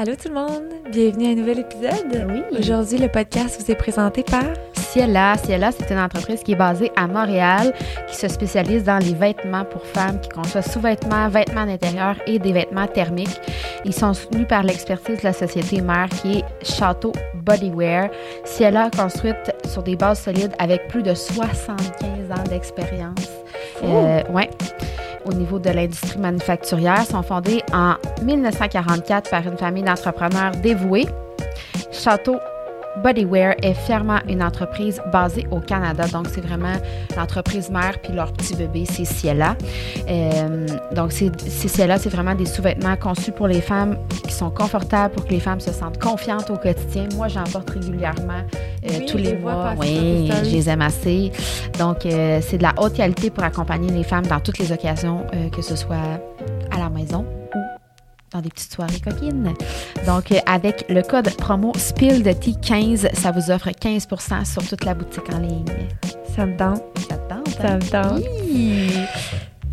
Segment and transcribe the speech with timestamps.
[0.00, 2.26] Allô tout le monde, bienvenue à un nouvel épisode.
[2.30, 2.58] Oui.
[2.58, 5.36] Aujourd'hui, le podcast vous est présenté par Ciela.
[5.36, 7.74] Ciela, c'est une entreprise qui est basée à Montréal,
[8.08, 12.54] qui se spécialise dans les vêtements pour femmes, qui conçoit sous-vêtements, vêtements d'intérieur et des
[12.54, 13.42] vêtements thermiques.
[13.84, 18.08] Ils sont soutenus par l'expertise de la société mère qui est Château Bodywear.
[18.46, 23.28] Ciela construite sur des bases solides avec plus de 75 ans d'expérience.
[23.84, 24.48] Euh, ouais
[25.24, 31.06] au niveau de l'industrie manufacturière sont fondés en 1944 par une famille d'entrepreneurs dévoués.
[31.92, 32.36] Château
[32.98, 36.06] Bodywear est fièrement une entreprise basée au Canada.
[36.08, 36.74] Donc, c'est vraiment
[37.16, 39.56] l'entreprise mère puis leur petit bébé, c'est Ciela.
[40.08, 41.30] Euh, donc, c'est
[41.68, 45.40] Ciela, c'est vraiment des sous-vêtements conçus pour les femmes qui sont confortables pour que les
[45.40, 47.08] femmes se sentent confiantes au quotidien.
[47.14, 48.42] Moi, j'en porte régulièrement
[48.84, 49.74] euh, Oui, tous les mois.
[49.78, 51.30] Oui, je les aime assez.
[51.78, 55.26] Donc, euh, c'est de la haute qualité pour accompagner les femmes dans toutes les occasions,
[55.54, 56.20] que ce soit
[56.70, 57.24] à la maison
[58.32, 59.52] dans des petites soirées coquines.
[60.06, 64.06] Donc, euh, avec le code promo SPILDT15, ça vous offre 15
[64.44, 65.64] sur toute la boutique en ligne.
[66.36, 67.48] Ça me tente, Ça te tente?
[67.48, 67.76] ça hein?
[67.76, 68.22] me tente.
[68.52, 68.90] Oui.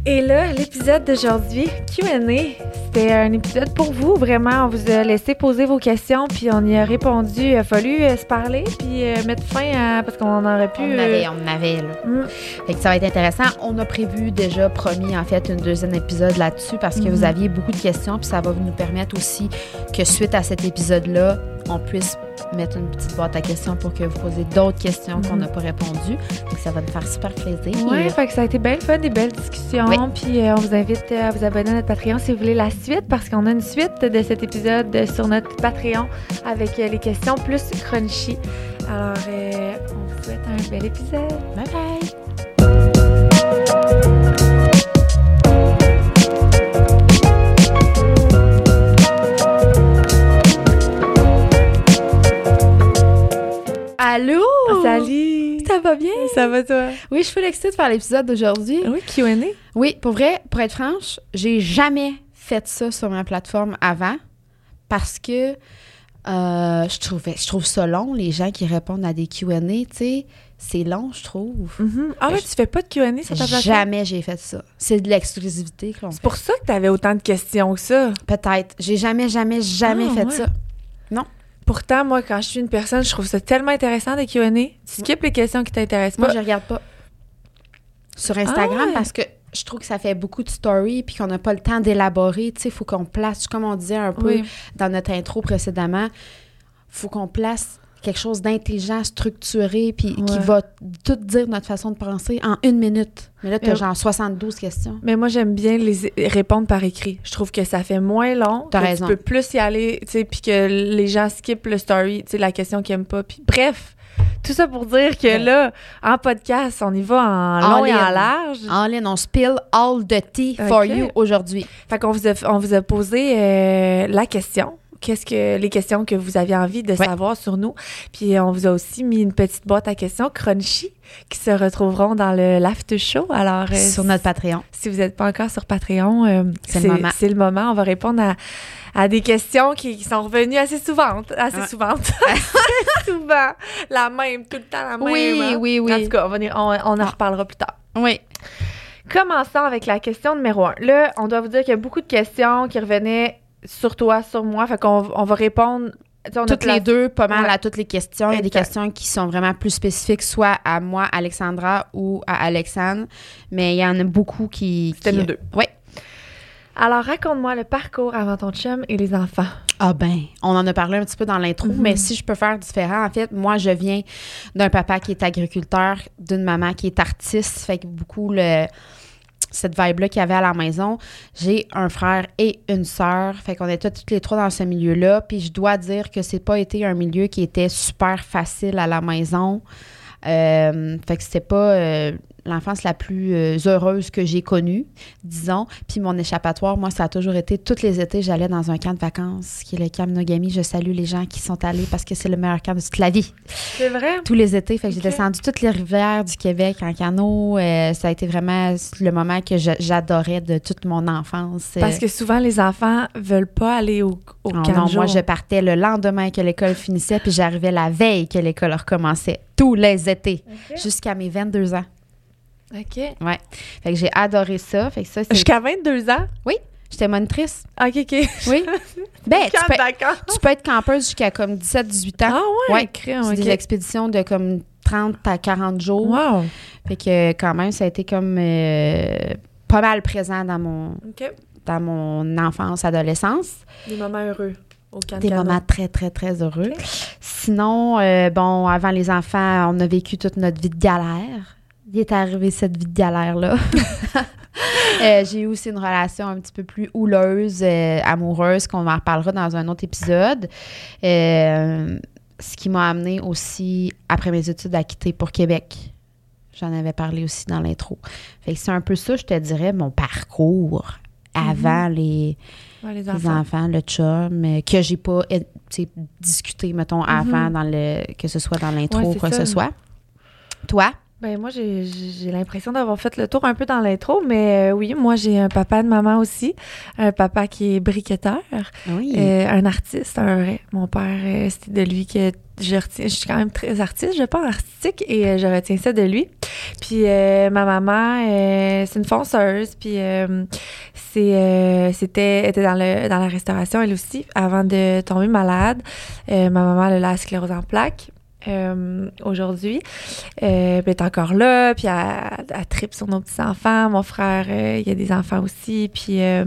[0.06, 4.16] Et là, l'épisode d'aujourd'hui, Q&A, c'était un épisode pour vous.
[4.16, 7.42] Vraiment, on vous a laissé poser vos questions, puis on y a répondu.
[7.42, 10.03] Il a fallu euh, se parler, puis euh, mettre fin à...
[10.03, 10.81] Parce qu'on aurait pu...
[10.81, 11.94] On en euh, avait, on en avait, là.
[12.06, 12.28] mm,
[12.68, 13.44] Fait que ça va être intéressant.
[13.62, 17.50] On a prévu déjà, promis, en fait, une deuxième épisode là-dessus parce que vous aviez
[17.50, 19.50] beaucoup de questions, puis ça va nous permettre aussi
[19.94, 21.38] que suite à cet épisode-là,
[21.70, 22.18] on puisse
[22.56, 25.60] mettre une petite boîte à questions pour que vous posiez d'autres questions qu'on n'a pas
[25.60, 26.18] répondu.
[26.50, 27.86] Donc, ça va nous faire super plaisir.
[27.88, 29.86] Ouais, fait que ça a été bien le fun, des belles discussions.
[29.88, 29.98] Oui.
[30.16, 32.70] Puis euh, on vous invite à vous abonner à notre Patreon si vous voulez la
[32.70, 36.08] suite, parce qu'on a une suite de cet épisode euh, sur notre Patreon
[36.46, 38.38] avec euh, les questions plus crunchy.
[38.90, 41.34] Alors, euh, on vous souhaite un bel épisode.
[41.56, 41.66] Bye
[44.42, 44.56] bye.
[54.18, 54.42] Allô?
[54.82, 55.60] Salut!
[55.68, 56.10] Ça va bien?
[56.34, 56.88] Ça va toi?
[57.12, 58.80] Oui, je suis excitée de faire l'épisode d'aujourd'hui.
[58.88, 59.36] Oui, Q&A.
[59.75, 64.16] Oui, pour vrai, pour être franche, j'ai jamais fait ça sur ma plateforme avant
[64.90, 65.56] parce que euh,
[66.90, 70.25] je trouvais, je trouve ça long, les gens qui répondent à des Q&A, tu sais,
[70.58, 71.72] c'est long, je trouve.
[71.78, 72.16] Mhm.
[72.20, 73.62] Ah ouais, tu fais pas de Q&A sur ta plateforme?
[73.62, 74.64] Jamais j'ai fait ça.
[74.80, 78.12] C'est de l'exclusivité que l'on C'est pour ça que t'avais autant de questions que ça.
[78.25, 78.74] Peut-être.
[78.80, 80.31] J'ai jamais, jamais, jamais Ah, fait ouais.
[80.31, 80.46] ça.
[81.67, 84.50] Pourtant, moi, quand je suis une personne, je trouve ça tellement intéressant des Q&A.
[84.50, 86.33] Tu skippes les questions qui t'intéressent Moi, pas.
[86.33, 86.81] je regarde pas
[88.16, 88.94] sur Instagram Ah ouais.
[88.94, 89.22] parce que
[89.53, 92.51] je trouve que ça fait beaucoup de stories puis qu'on n'a pas le temps d'élaborer.
[92.55, 94.50] Tu sais, il faut qu'on place, comme on disait un peu Oui.
[94.75, 96.07] dans notre intro précédemment,
[96.89, 100.62] faut qu'on place quelque chose d'intelligent, structuré, puis qui va
[101.03, 103.31] tout dire notre façon de penser en une minute.
[103.44, 105.00] Mais là, tu as Mais- genre 72 questions.
[105.03, 107.19] Mais moi, j'aime bien les répondre par écrit.
[107.24, 108.68] Je trouve que ça fait moins long.
[108.72, 109.08] T'as que raison.
[109.08, 112.31] Tu peux plus y aller, tu sais, puis que les gens skippent le story, tu
[112.31, 113.24] sais, la question qu'ils aiment pas.
[113.24, 113.96] Puis bref,
[114.44, 115.40] tout ça pour dire que Ouais.
[115.40, 115.72] là,
[116.03, 118.59] en podcast, on y va en long All et en large.
[118.69, 120.88] En ligne, on spill all the tea for Ok.
[120.90, 121.66] you aujourd'hui.
[121.90, 124.74] Fait qu'on vous a, on vous a posé euh, la question.
[125.00, 127.06] Qu'est-ce que les questions que vous aviez envie de Ouais.
[127.06, 127.75] savoir sur nous?
[128.12, 130.91] Puis on vous a aussi mis une petite boîte à questions crunchy
[131.30, 133.25] qui se retrouveront dans le l'after show.
[133.30, 134.63] Alors, euh, sur notre Patreon.
[134.72, 137.09] si vous n'êtes pas encore sur Patreon, euh, C'est le moment.
[137.16, 137.72] C'est le moment.
[137.72, 138.35] On va répondre à,
[138.96, 141.22] à des questions qui, qui sont revenues assez souvent.
[141.38, 141.68] Assez Ouais.
[141.68, 141.94] souvent.
[143.06, 143.52] souvent.
[143.90, 145.03] La même, tout le temps la même.
[145.03, 145.58] Oui, hein.
[145.59, 145.94] oui, oui.
[145.94, 147.75] En tout cas, on, va y- on, on en reparlera plus tard.
[147.96, 148.19] Oui.
[149.09, 150.75] Commençons avec la question numéro un.
[150.79, 154.23] Là, on doit vous dire qu'il y a beaucoup de questions qui revenaient sur toi,
[154.23, 154.66] sur moi.
[154.67, 155.91] Fait qu'on on va répondre.
[156.35, 157.50] on Toutes les deux, pas mal Ouais.
[157.50, 158.31] à toutes les questions.
[158.31, 162.22] Il y a des questions qui sont vraiment plus spécifiques, soit à moi, Alexandra, ou
[162.28, 163.05] à Alexandre.
[163.51, 164.94] Mais il y en a beaucoup qui.
[164.97, 165.39] C'était qui- nous deux.
[165.55, 165.66] Oui.
[166.79, 169.47] Alors, raconte-moi le parcours avant ton chum et les enfants.
[169.79, 171.81] Ah ben, on en a parlé un petit peu dans l'intro, Mhm.
[171.81, 174.01] mais si je peux faire différent, en fait, moi, je viens
[174.55, 178.66] d'un papa qui est agriculteur, d'une maman qui est artiste, fait que beaucoup le
[179.52, 180.97] cette vibe-là qu'il y avait à la maison.
[181.35, 185.22] J'ai un frère et une sœur, fait qu'on était toutes les trois dans ce milieu-là,
[185.22, 188.88] puis je dois dire que c'est pas été un milieu qui était super facile à
[188.88, 189.61] la maison.
[190.26, 192.11] Euh, fait que c'était pas euh,
[192.47, 194.85] l'enfance la plus euh, heureuse que j'ai connue,
[195.23, 195.67] disons.
[195.88, 198.94] Puis mon échappatoire, moi, ça a toujours été, tous les étés, j'allais dans un camp
[198.94, 200.49] de vacances, qui est le camp Nogami.
[200.49, 202.97] Je salue les gens qui sont allés parce que c'est le meilleur camp de toute
[202.97, 203.34] la vie.
[203.46, 204.22] C'est vrai?
[204.26, 204.78] Tous les étés.
[204.78, 207.58] Fait que j'ai descendu toutes les rivières du Québec en canot.
[207.58, 211.73] Euh, ça a été vraiment le moment que j'adorais de toute mon enfance.
[211.78, 215.05] Euh, Parce que souvent, les enfants veulent pas aller au, au Oh camp non, moi,
[215.05, 219.76] je partais le lendemain que l'école finissait, puis j'arrivais la veille que l'école recommençait, tous
[219.76, 220.44] les étés,
[220.76, 221.84] jusqu'à mes 22 ans.
[222.73, 222.97] OK.
[223.22, 223.37] Ouais.
[223.84, 224.90] Fait que j'ai adoré ça.
[224.90, 225.34] Fait que ça, c'est.
[225.34, 226.25] Jusqu'à 22 ans?
[226.46, 226.55] Oui.
[226.90, 227.64] J'étais monitrice.
[227.81, 228.16] OK, OK.
[228.47, 228.66] Oui.
[229.28, 229.75] ben, tu peux,
[230.34, 232.34] tu peux être campeuse jusqu'à comme 17-18 ans.
[232.34, 232.87] Ah ouais, Ouais.
[232.87, 233.35] crème, C'est OK.
[233.35, 236.08] des expéditions de comme 30 à 40 jours.
[236.09, 236.46] Wow.
[236.87, 239.17] Fait que quand même, ça a été comme euh,
[239.67, 241.29] pas mal présent dans mon, OK.
[241.66, 243.49] dans mon enfance, adolescence.
[243.87, 244.53] Des moments heureux
[244.93, 246.72] au Des moments très, très, très heureux.
[247.20, 251.57] Sinon, euh, bon, avant les enfants, on a vécu toute notre vie de galère.
[251.91, 253.57] Il est arrivé cette vie de galère-là.
[255.03, 258.95] Euh, j'ai eu aussi une relation un petit peu plus houleuse, euh, amoureuse, qu'on en
[258.95, 260.50] reparlera dans un autre épisode.
[261.03, 262.00] Euh,
[262.39, 265.93] ce qui m'a amené aussi, après mes études, à quitter pour Québec.
[266.60, 268.00] J'en avais parlé aussi dans l'intro.
[268.41, 270.95] Fait que c'est un peu ça, je te dirais, mon parcours
[271.36, 272.36] avant les,
[272.84, 273.67] Ouais, les les enfants.
[273.67, 275.22] le chum, que j'ai pas
[276.19, 277.53] discuté, mettons, avant, Mhm.
[277.53, 279.72] dans le, que ce soit dans l'intro ou quoi que ce soit.
[280.67, 280.91] Toi?
[281.19, 284.75] Ben moi, j'ai j'ai l'impression d'avoir fait le tour un peu dans l'intro, mais euh,
[284.75, 286.53] oui, moi, j'ai un papa de maman aussi.
[287.00, 288.39] Un papa qui est briquetteur,
[288.88, 289.15] Oui.
[289.17, 290.60] euh, un artiste, un vrai.
[290.74, 292.31] Mon père, euh, c'était de lui que
[292.62, 293.05] je retiens.
[293.08, 296.03] Je suis quand même très artiste, je pense, artistique, et euh, je retiens ça de
[296.03, 296.27] lui.
[296.81, 300.46] Puis euh, ma maman, euh, c'est une fonceuse, puis euh,
[300.93, 305.81] c'est euh, c'était était dans le dans la restauration elle aussi avant de tomber malade.
[306.29, 308.12] Euh, ma maman elle a la sclérose en plaques.
[308.48, 309.82] Euh, aujourd'hui.
[310.41, 313.89] Euh, elle est encore là, puis elle, elle tripe sur nos petits-enfants.
[313.89, 315.89] Mon frère, euh, il y a des enfants aussi.
[315.94, 316.46] Puis euh,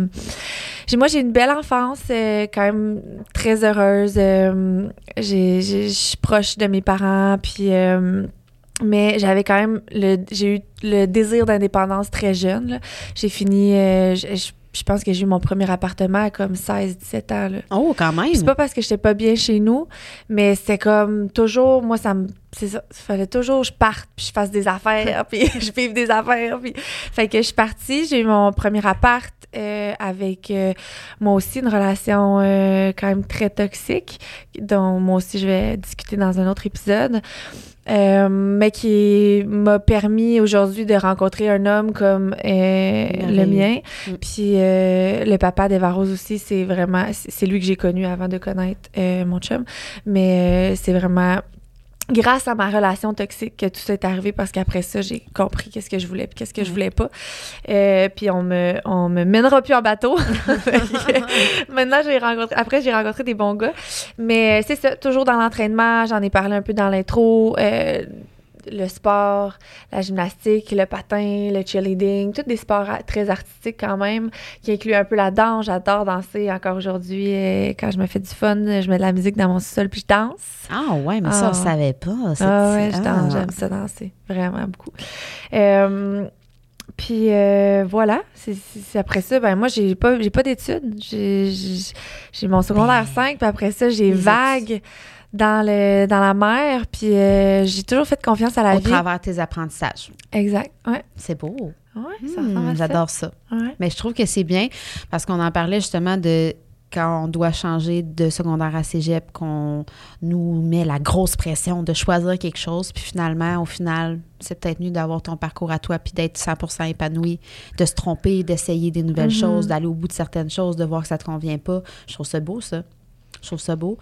[0.96, 3.00] moi, j'ai une belle enfance, quand même
[3.34, 4.14] très heureuse.
[5.16, 7.70] Je suis proche de mes parents, puis...
[8.82, 12.80] mais j'avais quand même le j'ai eu le désir d'indépendance très jeune.
[13.14, 13.74] J'ai fini
[14.72, 17.58] je pense que j'ai eu mon premier appartement à comme 16 17 ans là.
[17.70, 18.34] oh, quand même.
[18.34, 19.88] C'est pas parce que j'étais pas bien chez nous,
[20.28, 22.28] mais c'est comme toujours, moi, ça me.
[22.52, 22.82] C'est ça.
[22.90, 26.10] Il fallait toujours que je parte, puis je fasse des affaires, puis je vive des
[26.10, 26.58] affaires.
[26.60, 26.72] Puis...
[26.76, 30.72] Fait que je suis partie, j'ai eu mon premier appart euh, avec euh,
[31.18, 34.20] moi aussi une relation euh, quand même très toxique,
[34.60, 37.20] dont moi aussi je vais discuter dans un autre épisode.
[37.88, 43.80] Mais qui m'a permis aujourd'hui de rencontrer un homme comme le mien.
[44.06, 44.12] Mm.
[44.20, 48.28] Puis euh, le papa d'Eva Rose aussi, c'est vraiment, c'est lui que j'ai connu avant
[48.28, 49.64] de connaître mon chum.
[50.06, 51.38] Mais c'est vraiment
[52.10, 55.70] grâce à ma relation toxique que tout ça est arrivé parce qu'après ça, j'ai compris
[55.70, 57.08] qu'est-ce que je voulais puis qu'est-ce que je voulais pas.
[57.68, 60.16] Euh, puis on me, on me mènera plus en bateau.
[61.68, 63.72] Maintenant, j'ai rencontré, après, j'ai rencontré des bons gars.
[64.18, 67.56] Mais euh, c'est ça, toujours dans l'entraînement, j'en ai parlé un peu dans l'intro.
[67.58, 68.04] euh,
[68.70, 69.54] le sport,
[69.92, 74.30] la gymnastique, le patin, le cheerleading, tous des sports très artistiques quand même,
[74.62, 75.66] qui incluent un peu la danse.
[75.66, 77.32] J'adore danser encore aujourd'hui.
[77.34, 79.88] euh, quand je me fais du fun, je mets de la musique dans mon sol
[79.88, 80.66] puis je danse.
[80.70, 81.50] Ah, ouais, mais ça, Ah.
[81.50, 82.34] on savait pas.
[82.34, 83.00] c'est- Ah ouais, je ah.
[83.00, 84.90] danse, j'aime ça danser, vraiment beaucoup.
[85.52, 86.26] Euh,
[86.96, 91.50] puis euh, voilà, c'est c'est- après ça, ben moi j'ai pas j'ai pas d'études, j'ai
[91.50, 91.92] j'ai-
[92.32, 94.80] j'ai mon secondaire Ben, 5, puis après ça j'ai vague
[95.32, 98.84] dans le dans la mer, puis euh, j'ai toujours fait confiance à la Au vie.
[98.84, 100.10] travers tes apprentissages.
[100.32, 100.72] Exact.
[100.86, 101.02] Ouais.
[101.16, 101.72] C'est beau.
[101.96, 102.74] Ouais, ça Hmm.
[102.76, 103.32] J'adore ça.
[103.50, 103.74] Ouais.
[103.80, 104.68] Mais je trouve que c'est bien
[105.10, 106.54] parce qu'on en parlait justement de
[106.92, 109.84] quand on doit changer de secondaire à cégep, qu'on
[110.22, 114.80] nous met la grosse pression de choisir quelque chose, puis finalement, au final, c'est peut-être
[114.80, 117.38] mieux d'avoir ton parcours à toi, puis d'être 100% épanoui,
[117.78, 119.34] de se tromper, d'essayer des nouvelles Mhm.
[119.34, 121.80] choses, d'aller au bout de certaines choses, de voir que ça te convient pas.
[122.08, 122.82] Je trouve ça beau, ça.
[123.42, 123.98] Je trouve ça beau.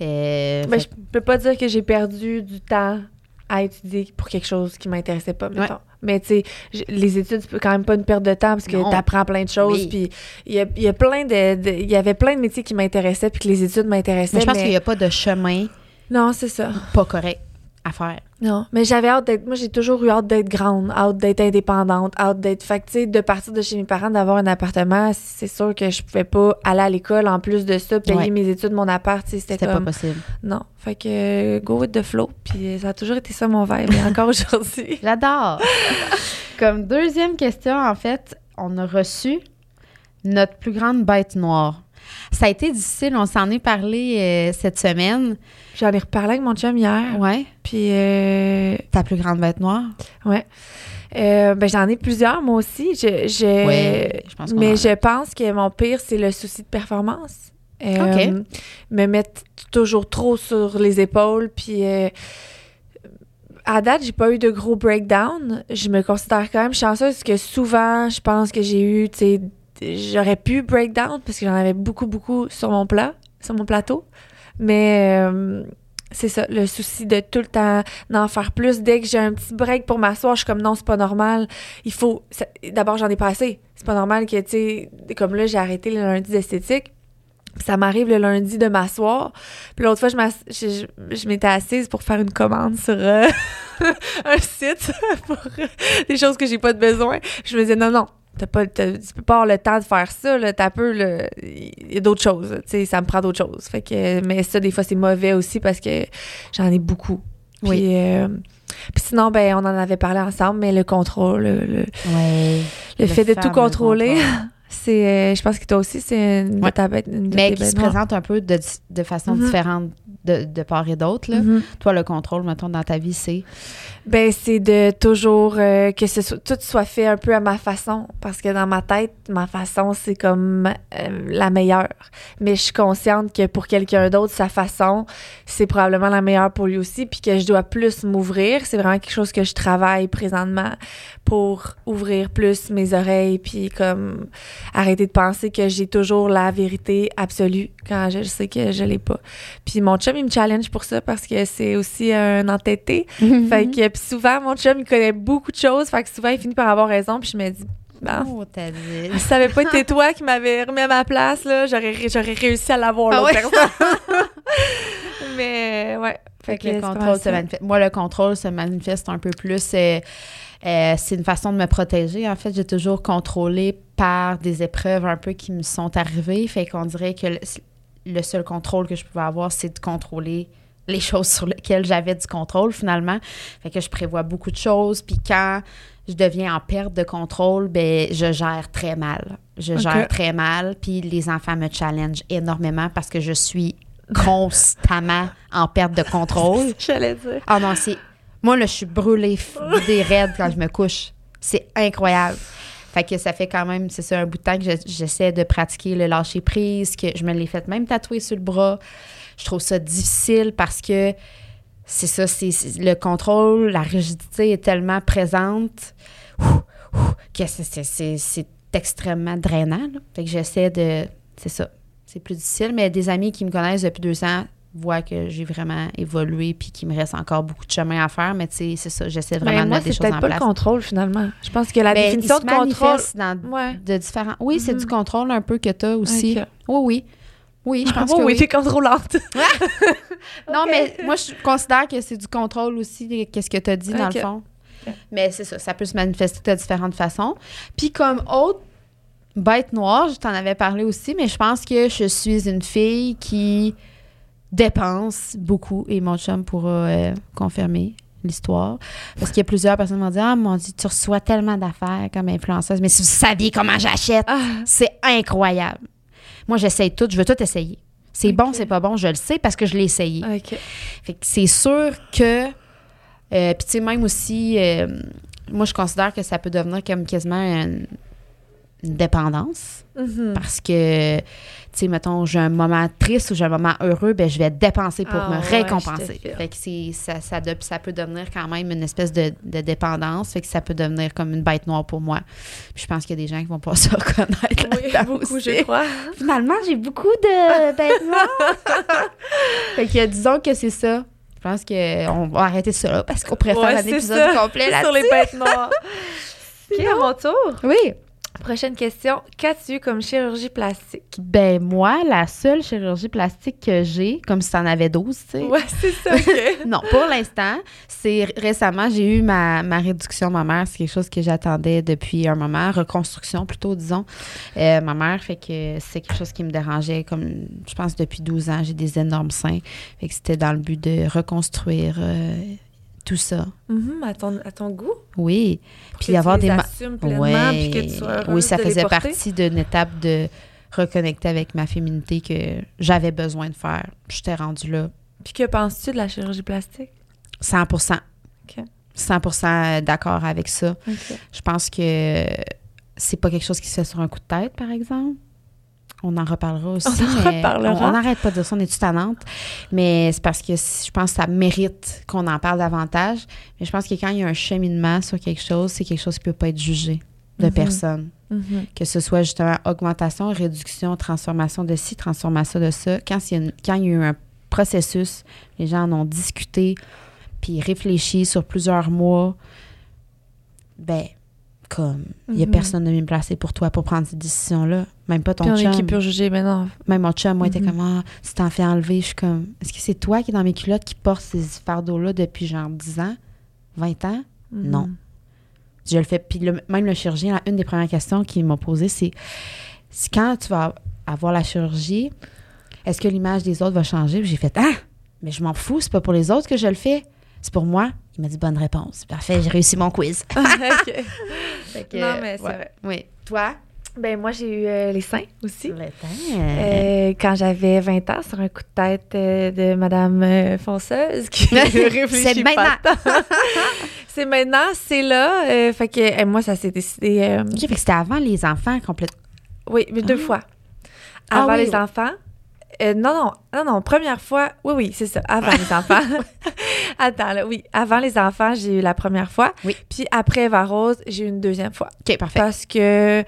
[0.00, 3.00] Euh, Ben, fait- je peux pas dire que j'ai perdu du temps
[3.48, 5.78] à étudier pour quelque chose qui m'intéressait pas, mettons.
[6.02, 6.44] Mais tu sais,
[6.88, 9.44] les études, c'est quand même pas une perte de temps parce que tu apprends plein
[9.44, 9.86] de choses.
[9.88, 10.08] Puis
[10.46, 12.62] il y a, il y a plein de, de- il y avait plein de métiers
[12.62, 14.36] qui m'intéressaient puis que les études m'intéressaient.
[14.36, 15.66] mais je pense mais- qu'il n'y a pas de chemin
[16.10, 16.70] Non, c'est ça.
[16.94, 17.40] pas correct
[17.84, 18.20] à faire.
[18.42, 19.46] Non, mais j'avais hâte d'être.
[19.46, 22.62] Moi, j'ai toujours eu hâte d'être grande, hâte d'être indépendante, hâte d'être.
[22.62, 25.74] Fait que, tu sais, de partir de chez mes parents, d'avoir un appartement, c'est sûr
[25.74, 28.30] que je pouvais pas aller à l'école en plus de ça, payer Ouais.
[28.30, 29.84] mes études, mon appart, tu sais, c'était comme.
[29.84, 30.20] pas possible.
[30.42, 30.60] Non.
[30.76, 32.30] Fait que, go with the flow.
[32.44, 34.98] Puis ça a toujours été ça mon vibe, et encore aujourd'hui.
[35.02, 35.60] J'adore.
[36.58, 39.38] Comme deuxième question, en fait, on a reçu
[40.24, 41.82] notre plus grande bête noire.
[42.32, 45.36] Ça a été difficile, on s'en est parlé euh, cette semaine.
[45.76, 47.18] J'en ai reparlé avec mon chum hier.
[47.18, 47.46] Ouais.
[47.62, 49.82] Puis, euh, Ta plus grande bête noire?
[50.24, 50.46] ouais.
[51.16, 52.94] Euh, ben, j'en ai plusieurs, moi aussi.
[52.94, 56.68] Je, je, Ouais, je pense mais je pense que mon pire, c'est le souci de
[56.68, 57.50] performance.
[57.84, 58.42] Euh,
[58.90, 61.50] Me mettre toujours trop sur les épaules.
[61.54, 62.08] Puis, euh,
[63.64, 65.64] à date, j'ai pas eu de gros breakdown.
[65.70, 69.18] Je me considère quand même chanceuse parce que souvent, je pense que j'ai eu, tu
[69.18, 69.40] sais,
[69.82, 74.04] j'aurais pu breakdown parce que j'en avais beaucoup, beaucoup sur mon plat, sur mon plateau.
[74.60, 75.64] Mais euh,
[76.12, 78.82] c'est ça, le souci de tout le temps d'en faire plus.
[78.82, 81.48] Dès que j'ai un petit break pour m'asseoir, je suis comme non, c'est pas normal.
[81.84, 82.22] Il faut.
[82.72, 83.60] D'abord, j'en ai pas assez.
[83.74, 86.92] C'est pas normal que, tu sais, comme là, j'ai arrêté le lundi d'esthétique.
[87.64, 89.32] Ça m'arrive le lundi de m'asseoir.
[89.74, 93.26] Puis l'autre fois, je m'étais assise pour faire une commande sur euh,
[94.24, 94.92] un site
[95.26, 95.66] pour euh,
[96.08, 97.18] des choses que j'ai pas de besoin.
[97.44, 98.06] Je me disais, non, non,
[98.38, 100.94] t'as pas, t'as- tu peux pas avoir le temps de faire ça, là, t'as peu,
[101.42, 103.64] il y a d'autres choses, tu sais, ça me prend d'autres choses.
[103.68, 106.04] Fait que, mais ça, des fois, c'est mauvais aussi parce que
[106.52, 107.20] j'en ai beaucoup.
[107.62, 107.92] Puis, Oui.
[107.94, 108.28] euh,
[108.94, 111.84] puis sinon, ben, on en avait parlé ensemble, mais le contrôle, le, le,
[112.14, 112.60] Ouais.
[112.98, 114.48] le fait de tout contrôler, contrôle.
[114.72, 116.72] c'est, euh, je pense que toi aussi, c'est une Ouais.
[117.06, 118.58] une de Mais qui se présente un peu de,
[118.90, 119.44] de façon Mhm.
[119.44, 119.90] différente
[120.24, 121.30] de, de part et d'autre.
[121.34, 121.62] Mhm.
[121.80, 123.42] Toi, le contrôle, mettons, dans ta vie, c'est?
[124.06, 127.58] Ben, c'est de toujours euh, que ce soit, tout soit fait un peu à ma
[127.58, 128.06] façon.
[128.20, 131.88] Parce que dans ma tête, ma façon, c'est comme euh, la meilleure.
[132.40, 135.04] Mais je suis consciente que pour quelqu'un d'autre, sa façon,
[135.46, 137.06] c'est probablement la meilleure pour lui aussi.
[137.06, 138.64] Puis que je dois plus m'ouvrir.
[138.66, 140.70] C'est vraiment quelque chose que je travaille présentement
[141.24, 143.38] pour ouvrir plus mes oreilles.
[143.38, 144.26] Puis comme
[144.74, 148.98] arrêter de penser que j'ai toujours la vérité absolue quand je sais que je l'ai
[148.98, 149.18] pas.
[149.64, 153.06] Puis mon chum, il me challenge pour ça parce que c'est aussi un entêté.
[153.48, 155.88] Fait que puis souvent, mon chum, il connaît beaucoup de choses.
[155.88, 157.20] Fait que souvent, il finit par avoir raison.
[157.20, 157.64] Puis je me dis,
[158.02, 159.10] ben, Oh, t'as dit.
[159.12, 162.32] si ça avait pas été toi qui m'avais remis à ma place, là, j'aurais, j'aurais
[162.32, 164.16] réussi à l'avoir, Ah l'autre ouais?
[165.36, 166.18] Mais, ouais.
[166.42, 167.62] Fait que le contrôle se manifeste.
[167.62, 169.72] Moi, le contrôle se manifeste un peu plus.
[169.74, 170.00] euh,
[170.66, 172.28] euh, c'est une façon de me protéger.
[172.28, 176.46] En fait, j'ai toujours contrôlé par des épreuves un peu qui me sont arrivées.
[176.48, 177.38] Fait qu'on dirait que le,
[178.06, 180.48] le seul contrôle que je pouvais avoir, c'est de contrôler
[180.86, 183.18] les choses sur lesquelles j'avais du contrôle finalement.
[183.62, 185.02] Fait que je prévois beaucoup de choses.
[185.02, 185.62] Puis quand
[186.08, 189.38] je deviens en perte de contrôle, ben je gère très mal.
[189.56, 190.74] Je gère très mal.
[190.80, 193.76] Puis les enfants me challengent énormément parce que je suis
[194.14, 196.74] constamment en perte de contrôle.
[196.78, 197.40] J'allais dire.
[197.46, 197.96] Ah non, c'est.
[198.42, 199.38] Moi, là, je suis brûlée,
[199.86, 201.12] des raides quand je me couche.
[201.40, 202.36] C'est incroyable.
[202.92, 205.30] Fait que ça fait quand même, c'est ça, un bout de temps que je- j'essaie
[205.32, 208.78] de pratiquer le lâcher prise, que je me l'ai fait même tatouer sur le bras.
[209.38, 211.12] Je trouve ça difficile parce que
[211.86, 215.94] c'est ça, c'est le contrôle, la rigidité est tellement présente
[217.32, 219.88] que c'est extrêmement drainant.
[219.92, 220.00] là.
[220.14, 221.06] Fait que j'essaie de.
[221.36, 221.70] C'est ça.
[222.06, 225.44] C'est plus difficile, mais des amis qui me connaissent depuis deux ans voient que j'ai
[225.44, 228.34] vraiment évolué puis qu'il me reste encore beaucoup de chemin à faire.
[228.34, 229.08] Mais tu sais, c'est ça.
[229.08, 230.40] J'essaie vraiment Mais de mettre des c'est choses peut-être en pas place.
[230.40, 231.30] le contrôle, finalement.
[231.42, 232.98] Je pense que la Ben, définition il de contrôle.
[233.14, 233.74] dans Ouais.
[233.84, 234.34] de différents.
[234.38, 234.78] Oui, c'est Mhm.
[234.78, 236.38] du contrôle un peu que tu as aussi.
[236.68, 237.04] Oui, oui.
[237.66, 238.36] Oui, je pense Oh que oui, oui.
[238.38, 239.16] t'es contrôlante.
[240.52, 243.92] Non, mais moi, je considère que c'est du contrôle aussi, qu'est-ce que tu as dit
[243.92, 244.42] dans le fond.
[245.12, 247.34] Mais c'est ça, ça peut se manifester de différentes façons.
[247.76, 248.60] Puis comme autre
[249.36, 253.16] bête noire, je t'en avais parlé aussi, mais je pense que je suis une fille
[253.16, 253.74] qui
[254.52, 258.78] dépense beaucoup, et mon chum pourra euh, confirmer l'histoire.
[259.18, 261.56] Parce qu'il y a plusieurs personnes qui m'ont dit «Ah, mon Dieu, tu reçois tellement
[261.56, 265.86] d'affaires comme influenceuse, mais si vous saviez comment j'achète, Ah, c'est incroyable.»
[266.48, 267.78] Moi, j'essaye tout, je veux tout essayer.
[268.12, 270.22] C'est bon, c'est pas bon, je le sais parce que je l'ai essayé.
[271.02, 272.48] Fait que c'est sûr que.
[272.48, 272.50] euh,
[273.54, 274.86] Puis, tu sais, même aussi, euh,
[275.50, 277.86] moi, je considère que ça peut devenir comme quasiment une,
[278.82, 279.84] dépendance.
[279.96, 280.32] Mhm.
[280.34, 281.24] Parce que, tu
[281.74, 285.04] sais, mettons, j'ai un moment triste ou j'ai un moment heureux, ben je vais dépenser
[285.04, 286.20] pour Ah me récompenser.
[286.36, 289.60] Fait que c'est, ça, ça, de- ça peut devenir quand même une espèce de, de
[289.60, 290.32] dépendance.
[290.32, 292.20] Fait que ça peut devenir comme une bête noire pour moi.
[292.74, 295.36] Puis je pense qu'il y a des gens qui vont pas se reconnaître Oui, beaucoup,
[295.36, 295.56] aussi.
[295.58, 295.84] je crois.
[296.16, 298.54] Finalement, j'ai beaucoup de bêtes noires.
[299.76, 301.04] fait que disons que c'est ça.
[301.36, 304.40] Je pense qu'on va arrêter ça là parce qu'on pourrait Ouais, faire un épisode ça.
[304.42, 305.70] complet là Sur les bêtes noires.
[306.78, 307.34] À mon tour.
[307.64, 307.94] Oui.
[308.40, 309.20] Prochaine question.
[309.36, 311.18] Qu'as-tu eu comme chirurgie plastique?
[311.18, 315.42] Ben moi, la seule chirurgie plastique que j'ai, comme si t'en avais 12, tu sais.
[315.44, 316.10] Ouais, c'est ça.
[316.66, 320.66] Non, pour l'instant, c'est récemment, j'ai eu ma, ma réduction mammaire.
[320.66, 322.70] C'est quelque chose que j'attendais depuis un moment.
[322.70, 324.04] Reconstruction, plutôt, disons.
[324.56, 328.22] Euh, ma mère, fait que c'est quelque chose qui me dérangeait, comme je pense depuis
[328.22, 329.58] 12 ans, j'ai des énormes seins.
[330.00, 332.34] Fait que c'était dans le but de reconstruire euh,
[333.04, 333.46] tout ça.
[333.68, 334.92] Mhm, à, ton, à ton goût?
[335.16, 335.60] Oui.
[335.92, 337.70] Pour Puis que avoir tu des les pleinement, Ouais.
[337.70, 340.28] puis que tu sois heureuse oui, ça de faisait partie d'une étape de
[340.72, 343.90] reconnecter avec ma féminité que j'avais besoin de faire.
[344.08, 344.90] J'étais rendue là
[345.24, 346.90] Puis que penses-tu de la chirurgie plastique?
[347.40, 348.64] 100 OK.
[348.96, 350.76] 100% d'accord avec ça.
[350.86, 352.24] Je pense que
[352.96, 355.16] c'est pas quelque chose qui se fait sur un coup de tête, par exemple.
[356.02, 356.88] On en reparlera aussi.
[356.88, 357.88] On en reparlera.
[357.88, 359.18] On n'arrête pas de dire ça, on est tannante?
[359.72, 363.18] Mais c'est parce que je pense que ça mérite qu'on en parle davantage.
[363.58, 366.00] Mais je pense que quand il y a un cheminement sur quelque chose, c'est quelque
[366.00, 367.00] chose qui peut pas être jugé
[367.38, 367.52] de Mhm.
[367.52, 368.08] personne.
[368.30, 368.66] Mhm.
[368.74, 373.00] Que ce soit justement augmentation, réduction, transformation de ci, transformation de ça.
[373.00, 374.16] Quand il y a, une- quand il y a eu un
[374.50, 375.22] processus.
[375.60, 376.74] Les gens en ont discuté,
[377.40, 379.36] puis réfléchi sur plusieurs mois.
[380.78, 381.04] Ben,
[381.70, 382.52] comme, il n'y a Mhm.
[382.52, 384.84] personne de mieux placé pour toi pour prendre cette décision-là.
[385.08, 385.72] Même pas ton Puis on chum.
[385.72, 386.68] qui peut juger maintenant.
[386.86, 387.66] Même mon chum, moi, était Mhm.
[387.70, 390.34] comme, ah, si t'en fais enlever, je suis comme, est-ce que c'est toi qui est
[390.34, 393.16] dans mes culottes qui porte ces fardeaux-là depuis genre 10 ans,
[393.76, 394.22] 20 ans?
[394.52, 394.90] Non.
[395.90, 396.18] Je le fais.
[396.18, 399.10] Puis le- même le chirurgien, là, une des premières questions qu'il m'a posées, c'est
[400.12, 400.74] quand tu vas
[401.06, 402.10] avoir la chirurgie,
[402.84, 404.20] est-ce que l'image des autres va changer?
[404.20, 404.72] Puis j'ai fait Ah,
[405.22, 407.04] mais je m'en fous, c'est pas pour les autres que je le fais,
[407.42, 407.90] c'est pour moi.
[408.18, 409.04] Il m'a dit bonne réponse.
[409.06, 410.24] Parfait, j'ai réussi mon quiz.
[411.90, 412.54] Que, Non, mais c'est ouais.
[412.54, 412.72] vrai.
[412.84, 413.04] Oui.
[413.24, 413.54] Toi?
[413.98, 415.68] Ben, moi, j'ai eu euh, les seins aussi.
[415.68, 415.86] Le.
[416.36, 421.28] Euh, quand j'avais 20 ans, sur un coup de tête euh, de Madame euh, Fonceuse
[421.28, 422.78] qui réfléchit C'est pas
[424.08, 425.72] c'est maintenant, c'est là.
[425.72, 427.38] fait que moi, ça s'est décidé.
[427.40, 429.18] OK, fait que c'était avant les enfants complètement.
[429.70, 430.26] oui, mais deux Ah.
[430.26, 430.40] fois.
[431.30, 431.64] Ah Avant oui.
[431.66, 432.10] les enfants.
[432.80, 434.52] Euh, non, non, non, non, première fois.
[434.64, 436.00] Oui, oui, c'est ça, avant les enfants.
[436.98, 437.64] Attends, là, oui.
[437.72, 439.52] Avant les enfants, j'ai eu la première fois.
[439.64, 439.76] Oui.
[439.88, 441.88] Puis après Eva Rose, j'ai eu une deuxième fois.
[442.00, 442.40] OK, parfait.
[442.40, 443.24] Parce que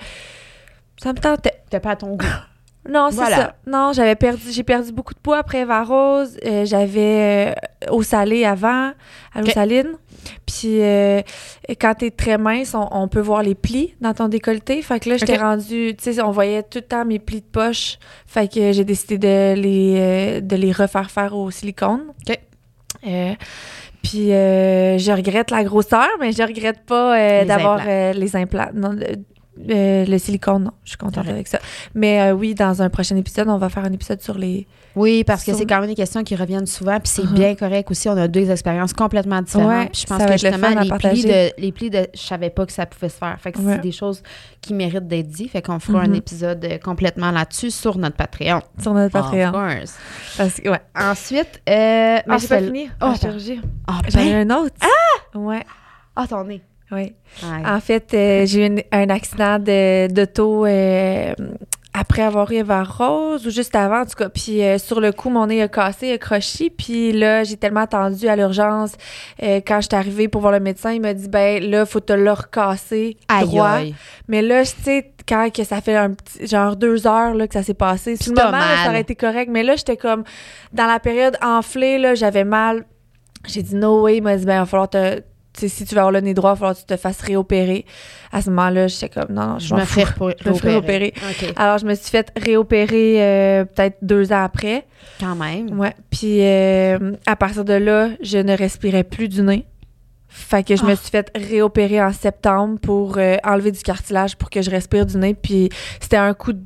[1.02, 1.62] ça me tentait.
[1.71, 2.26] T'as pas à ton goût.
[2.89, 3.37] Non, c'est Voilà.
[3.37, 3.55] ça.
[3.67, 6.37] Non, j'avais perdu, j'ai perdu beaucoup de poids après Eva Rose.
[6.45, 7.55] Euh, j'avais
[7.89, 8.93] euh, eau salée avant,
[9.35, 9.93] à l'eau saline.
[10.47, 11.21] Puis euh,
[11.81, 14.83] quand t'es très mince, on, on peut voir les plis dans ton décolleté.
[14.83, 17.47] Fait que là, j'étais rendue, tu sais, on voyait tout le temps mes plis de
[17.47, 17.99] poche.
[18.27, 22.03] Fait que j'ai décidé de les, euh, de les refaire faire au silicone.
[22.29, 22.37] Ok.
[24.03, 28.35] Puis euh, je regrette la grosseur, mais je regrette pas euh, Les d'avoir euh, les
[28.35, 28.71] implants.
[28.75, 28.97] Non,
[29.71, 30.71] euh, le silicone, non.
[30.85, 31.30] Je suis contente Correct.
[31.30, 31.59] avec ça.
[31.94, 34.66] Mais euh, oui, dans un prochain épisode, on va faire un épisode sur les.
[34.94, 37.32] Oui, parce que c'est quand même des questions qui reviennent souvent, puis c'est Mhm.
[37.35, 38.09] bien correct aussi.
[38.11, 39.68] On a deux expériences complètement différentes.
[39.68, 42.06] Ouais, je pense que le justement, les plis, de, les plis de.
[42.14, 43.37] Je savais pas que ça pouvait se faire.
[43.40, 43.75] Fait que Ouais.
[43.76, 44.23] c'est des choses
[44.61, 45.50] qui méritent d'être dites.
[45.50, 46.14] Fait qu'on fera un Mhm.
[46.16, 48.61] épisode complètement là-dessus sur notre Patreon.
[48.82, 49.52] Sur notre Of Patreon.
[49.52, 49.97] course.
[50.37, 50.80] Parce que, ouais.
[50.99, 51.73] Ensuite, euh.
[51.73, 52.88] Mais ah, j'ai pas fini.
[52.90, 53.21] Oh, la attends.
[53.21, 53.61] chirurgie.
[53.87, 54.50] Ah, J'en ai ben!
[54.50, 54.75] un autre.
[54.82, 55.38] Ah!
[55.38, 55.64] Ouais.
[56.16, 56.61] Ah, ton nez.
[56.93, 57.13] Oui.
[57.67, 61.33] En fait, euh, j'ai eu un accident de- d'auto euh,
[61.95, 64.29] après avoir eu Eva Rose ou juste avant, en tout cas.
[64.29, 66.71] Puis euh, sur le coup, mon nez a cassé, a croché.
[66.71, 68.93] Puis là, j'ai tellement attendu à l'urgence.
[69.43, 72.00] euh, quand je suis arrivée pour voir le médecin, il m'a dit ben là, faut
[72.00, 73.69] te le recasser droit.
[73.76, 73.95] aïe.
[74.28, 77.55] Mais là, tu sais, quand que ça fait un petit, genre deux heures là, que
[77.55, 79.49] ça s'est passé, sur le moment, là, ça aurait été correct.
[79.52, 80.25] Mais là, j'étais comme
[80.73, 82.85] dans la période enflée, là, j'avais mal.
[83.47, 84.19] J'ai dit no way.
[84.19, 85.21] Il m'a dit ben, il va falloir te.
[85.54, 87.21] Sais, si tu veux avoir le nez droit, il va falloir que tu te fasses
[87.21, 87.84] réopérer.
[88.32, 90.76] À ce moment-là, j'étais comme non, non, je, Je me ferai Je réopérer.
[90.76, 91.15] opérer.
[91.17, 91.52] OK.
[91.56, 94.86] Alors, je me suis fait réopérer euh, peut-être deux ans après.
[95.21, 95.78] Quand même.
[95.78, 95.95] Ouais.
[96.10, 99.67] Puis euh, à partir de là, je ne respirais plus du nez.
[100.34, 100.97] Fait que je me Ah.
[100.97, 105.19] suis fait réopérer en septembre pour euh, enlever du cartilage pour que je respire du
[105.19, 105.34] nez.
[105.34, 105.69] Puis
[106.00, 106.62] c'était un coup de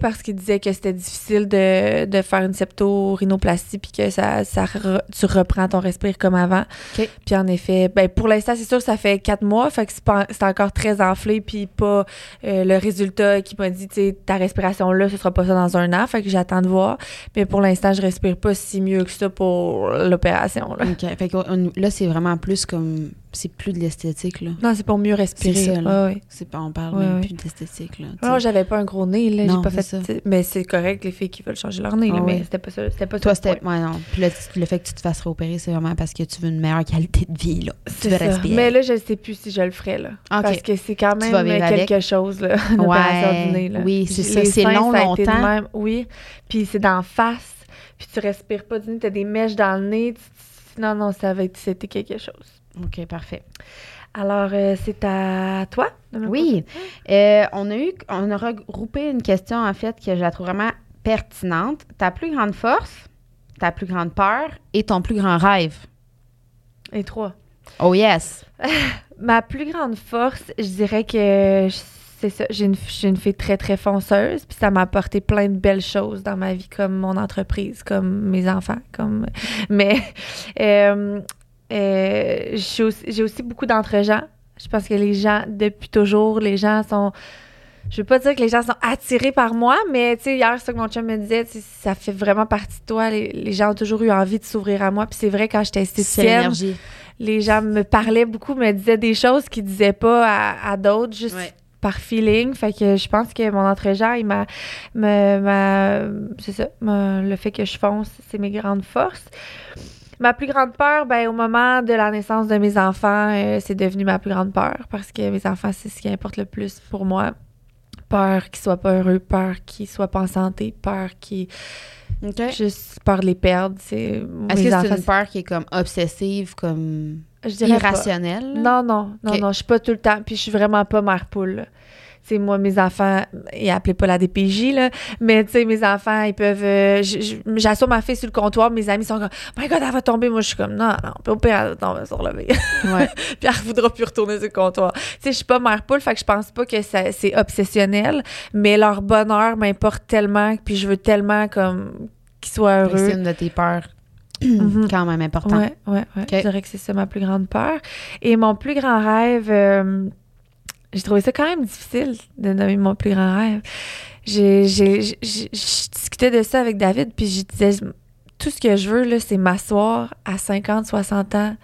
[0.00, 4.64] parce qu'il disait que c'était difficile de, de faire une septorhinoplastie puis que ça, ça
[4.64, 6.64] re- tu reprends ton respire comme avant.
[7.26, 9.70] Puis en effet, ben pour l'instant, c'est sûr, ça fait quatre mois.
[9.70, 9.92] Fait que
[10.30, 12.04] c'est encore très enflé puis pas
[12.44, 15.54] euh, le résultat qui m'a dit, tu sais, ta respiration là, ce sera pas ça
[15.54, 16.06] dans un an.
[16.06, 16.98] Fait que j'attends de voir.
[17.36, 20.74] Mais pour l'instant, je respire pas si mieux que ça pour l'opération.
[20.78, 20.84] là.
[20.90, 21.16] OK.
[21.16, 21.36] Fait que
[21.80, 23.10] là, c'est vraiment plus comme.
[23.34, 24.50] C'est plus de l'esthétique, là.
[24.62, 25.54] Non, c'est pour mieux respirer.
[25.54, 26.04] C'est ça, là.
[26.08, 26.20] Ouais, ouais.
[26.28, 28.08] C'est pas, on parle Ouais, même plus d'esthétique, là.
[28.20, 29.46] tu Non, j'avais pas un gros nez, là.
[29.48, 29.82] J'ai pas fait.
[29.82, 29.98] ça.
[30.26, 32.70] Mais c'est correct, les filles qui veulent changer leur nez, là, Ah mais c'était pas
[32.70, 32.90] ça.
[32.90, 33.58] C'était pas Toi, c'était.
[33.64, 33.92] Ouais, non.
[34.12, 36.48] Puis tu- le fait que tu te fasses réopérer, c'est vraiment parce que tu veux
[36.48, 37.72] une meilleure qualité de vie, là.
[38.02, 38.24] Tu veux ça.
[38.26, 38.54] respirer.
[38.54, 40.10] Mais là, je sais plus si je le ferais, là.
[40.10, 40.42] OK.
[40.42, 41.86] Parce que c'est quand Tu même vivre avec?
[41.88, 43.46] quelque chose, là, Ouais.
[43.46, 43.80] du nez, là.
[43.84, 44.44] Oui, c'est ça.
[44.44, 45.60] C'est long, longtemps.
[45.72, 46.06] Oui.
[46.48, 47.54] Puis c'est d'en face.
[47.96, 50.14] Puis tu respires pas du nez, t'as des mèches dans le nez.
[50.14, 52.61] Tu- Non, non, ça va être, c'était quelque chose.
[52.80, 53.42] OK, parfait.
[54.14, 56.64] Alors, euh, c'est à toi de Oui.
[57.10, 57.92] Euh, on a eu.
[58.08, 60.70] On a regroupé une question, en fait, que je la trouve vraiment
[61.02, 61.82] pertinente.
[61.98, 63.06] Ta plus grande force,
[63.58, 65.76] ta plus grande peur et ton plus grand rêve.
[66.92, 67.32] Et trois.
[67.78, 68.44] Oh yes.
[69.18, 72.44] Ma plus grande force, je dirais que c'est ça.
[72.50, 74.44] J'ai une, suis une fille très, très fonceuse.
[74.44, 78.28] Puis ça m'a apporté plein de belles choses dans ma vie, comme mon entreprise, comme
[78.28, 78.80] mes enfants.
[78.92, 79.26] comme
[79.70, 80.02] Mais
[80.60, 81.20] euh,
[81.72, 84.22] euh, j'ai aussi, beaucoup d'entre-gens.
[84.62, 87.12] Je pense que les gens, depuis toujours, les gens sont.
[87.90, 90.54] Je veux pas dire que les gens sont attirés par moi, mais tu sais, hier,
[90.58, 93.10] c'est ça que mon chum me disait, ça fait vraiment partie de toi.
[93.10, 95.06] Les, les gens ont toujours eu envie de s'ouvrir à moi.
[95.06, 96.52] Puis c'est vrai, quand j'étais esthéticienne,
[97.18, 101.16] les gens me parlaient beaucoup, me disaient des choses qu'ils disaient pas à, à d'autres,
[101.16, 101.52] juste Ouais.
[101.80, 102.54] par feeling.
[102.54, 104.46] Fait que je pense que mon entre-gens, il m'a.
[106.38, 106.68] C'est ça.
[106.80, 109.24] le fait que je fonce, c'est mes grandes forces.
[110.22, 113.74] Ma plus grande peur, ben, au moment de la naissance de mes enfants, euh, c'est
[113.74, 116.78] devenu ma plus grande peur parce que mes enfants, c'est ce qui importe le plus
[116.90, 117.32] pour moi.
[118.08, 121.48] Peur qu'ils soient pas heureux, peur qu'ils soient pas en santé, peur qu'ils.
[122.56, 123.76] Juste peur de les perdre.
[123.90, 127.88] Est-ce que c'est une peur qui est comme obsessive, comme je dirais pas.
[127.88, 128.52] irrationnelle?
[128.54, 129.40] Non, non, non, Ok.
[129.40, 131.66] non, je suis pas tout le temps, puis je suis vraiment pas mère poule.
[132.24, 135.82] Tu sais, moi, mes enfants, ils appelaient pas la DPJ, là, mais tu sais, mes
[135.84, 136.62] enfants, ils peuvent.
[136.62, 137.02] euh,
[137.56, 140.28] J'assois ma fille sur le comptoir, mes amis sont comme, My God, elle va tomber.
[140.28, 142.46] Moi, je suis comme, non, non, puis au pire, elle va sur le Ouais.
[143.40, 144.92] puis elle voudra plus retourner sur le comptoir.
[144.92, 148.22] Tu sais, je suis pas mère poule, fait que je pense pas que c'est obsessionnel,
[148.54, 152.08] mais leur bonheur m'importe tellement, puis je veux tellement, comme,
[152.40, 153.18] qu'ils soient que C'est heureux.
[153.18, 153.82] une de tes peurs
[154.42, 154.88] Mhm.
[154.90, 155.58] quand même importante.
[155.60, 156.22] Ouais, ouais, ouais.
[156.22, 156.28] Ok.
[156.32, 157.78] Je dirais que c'est ça ma plus grande peur.
[158.22, 160.08] Et mon plus grand rêve, euh,
[160.92, 163.60] j'ai trouvé ça quand même difficile de nommer mon plus grand rêve.
[164.24, 167.76] J'ai, j'ai, discutais de ça avec David, puis je disais,
[168.38, 171.56] tout ce que je veux, là, c'est m'asseoir à 50, 60 ans,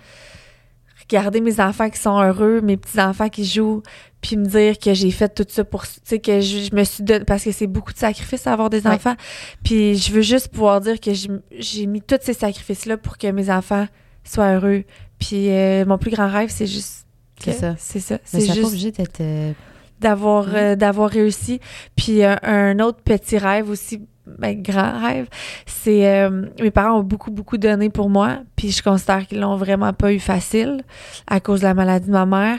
[1.09, 3.83] regarder mes enfants qui sont heureux, mes petits-enfants qui jouent,
[4.21, 6.83] puis me dire que j'ai fait tout ça pour, tu sais, que je, je me
[6.85, 8.93] suis donné, parce que c'est beaucoup de sacrifices à avoir des Ouais.
[8.95, 9.15] enfants.
[9.63, 13.29] Puis je veux juste pouvoir dire que j'ai- j'ai mis tous ces sacrifices-là pour que
[13.29, 13.87] mes enfants
[14.25, 14.85] soient heureux.
[15.21, 17.07] Puis euh, mon plus grand rêve, c'est juste.
[17.41, 17.75] C'est que- ça.
[17.79, 18.19] C'est ça.
[18.25, 19.21] C'est juste obligé d'être.
[19.21, 19.53] euh,
[20.01, 21.61] d'avoir euh, d'avoir réussi.
[21.97, 24.01] Puis euh, un autre petit rêve aussi,
[24.39, 25.27] ben, grand rêve,
[25.67, 29.57] c'est euh, mes parents ont beaucoup beaucoup donné pour moi, puis je considère qu'ils l'ont
[29.57, 30.83] vraiment pas eu facile
[31.27, 32.59] à cause de la maladie de ma mère.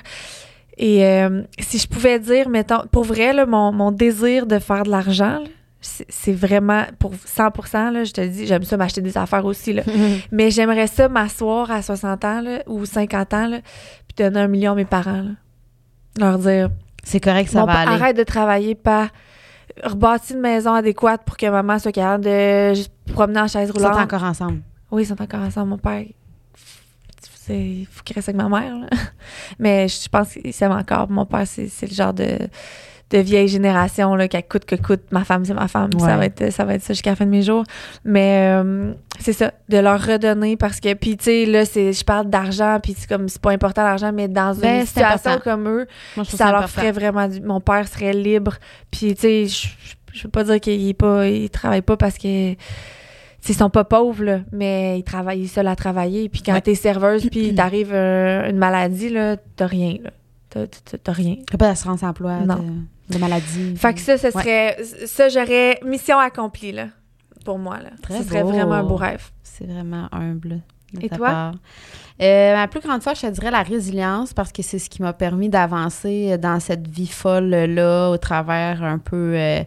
[0.77, 1.03] Et
[1.59, 5.39] si je pouvais dire, mettons, pour vrai, là, mon, mon désir de faire de l'argent,
[5.81, 9.73] c'est vraiment pour 100%, là, je te le dis, j'aime ça m'acheter des affaires aussi,
[9.73, 9.83] là.
[10.31, 13.59] Mais j'aimerais ça m'asseoir à 60 ans là, ou 50 ans, là,
[14.23, 15.21] donner un million à mes parents.
[15.23, 15.31] là.
[16.17, 16.69] Leur dire,
[17.03, 17.91] c'est correct, ça va aller.
[17.91, 19.09] Arrête de travailler, pas
[19.83, 23.79] rebâtir une maison adéquate pour que maman soit capable de juste promener en chaise Ils
[23.79, 24.01] sont roulante.
[24.03, 24.61] encore ensemble.
[24.91, 25.69] Oui, ils sont encore ensemble.
[25.69, 26.03] Mon père,
[27.35, 28.75] c'est- il faut qu'il reste avec ma mère.
[28.75, 28.87] là.
[29.59, 31.09] Mais je pense qu'il s'aime encore.
[31.09, 32.37] Mon père, c'est c'est le genre de,
[33.11, 35.01] de vieille génération là, coûte que coûte.
[35.11, 35.89] Ma femme, c'est ma femme.
[35.95, 35.99] Ouais.
[36.01, 37.63] Ça, va être, ça va être ça jusqu'à la fin de mes jours.
[38.05, 42.03] Mais euh, c'est ça, de leur redonner parce que, puis tu sais, là, c'est- je
[42.05, 45.31] parle d'argent, puis c'est comme, c'est pas important l'argent, mais dans Ben, une c'est situation
[45.31, 45.39] important.
[45.51, 47.41] comme eux, Moi, ça, leur ferait vraiment du...
[47.41, 48.55] Mon père serait libre.
[48.91, 49.45] Puis, tu sais,
[50.13, 51.27] je, veux pas dire qu'il est pas...
[51.27, 52.53] Il travaille pas parce que...
[53.47, 56.27] Ils sont pas pauvres, là, mais ils travaillent seuls à travailler.
[56.29, 56.61] Puis quand Ouais.
[56.61, 60.11] t'es serveuse, puis t'arrives euh, une maladie, là, t'as rien, là.
[60.49, 61.35] T'as- rien.
[61.49, 62.55] T'as pas d'assurance emploi, Non.
[63.09, 63.75] de, de maladie.
[63.77, 64.31] Fait que ça, ce Ouais.
[64.31, 64.77] serait...
[65.05, 66.87] Ça, j'aurais mission accomplie, là,
[67.45, 67.89] pour moi, là.
[68.01, 69.29] Très ce serait vraiment un beau rêve.
[69.43, 70.61] C'est vraiment humble.
[70.93, 71.27] de Et ta toi?
[71.29, 71.53] part.
[72.21, 75.01] Euh, ma plus grande fois, je te dirais la résilience parce que c'est ce qui
[75.03, 79.63] m'a permis d'avancer dans cette vie folle-là au travers un peu euh,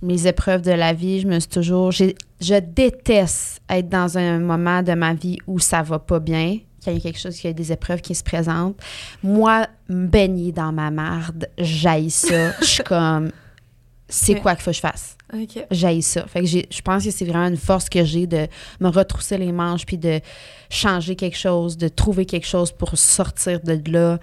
[0.00, 1.20] mes épreuves de la vie.
[1.20, 1.90] Je me suis toujours.
[1.92, 6.94] Je déteste être dans un moment de ma vie où ça va pas bien, qu'il
[6.94, 8.76] y a quelque chose, qu'il y a des épreuves qui se présentent.
[9.22, 12.52] Moi, me baigner dans ma marde, j'aille ça.
[12.60, 13.30] Je suis comme.
[14.08, 14.40] C'est Ouais.
[14.40, 15.16] quoi qu'il faut que je fasse?
[15.70, 16.26] J'aille ça.
[16.26, 18.46] Fait que je pense que c'est vraiment une force que j'ai de
[18.78, 20.20] me retrousser les manches puis de
[20.68, 24.18] changer quelque chose, de trouver quelque chose pour sortir de là.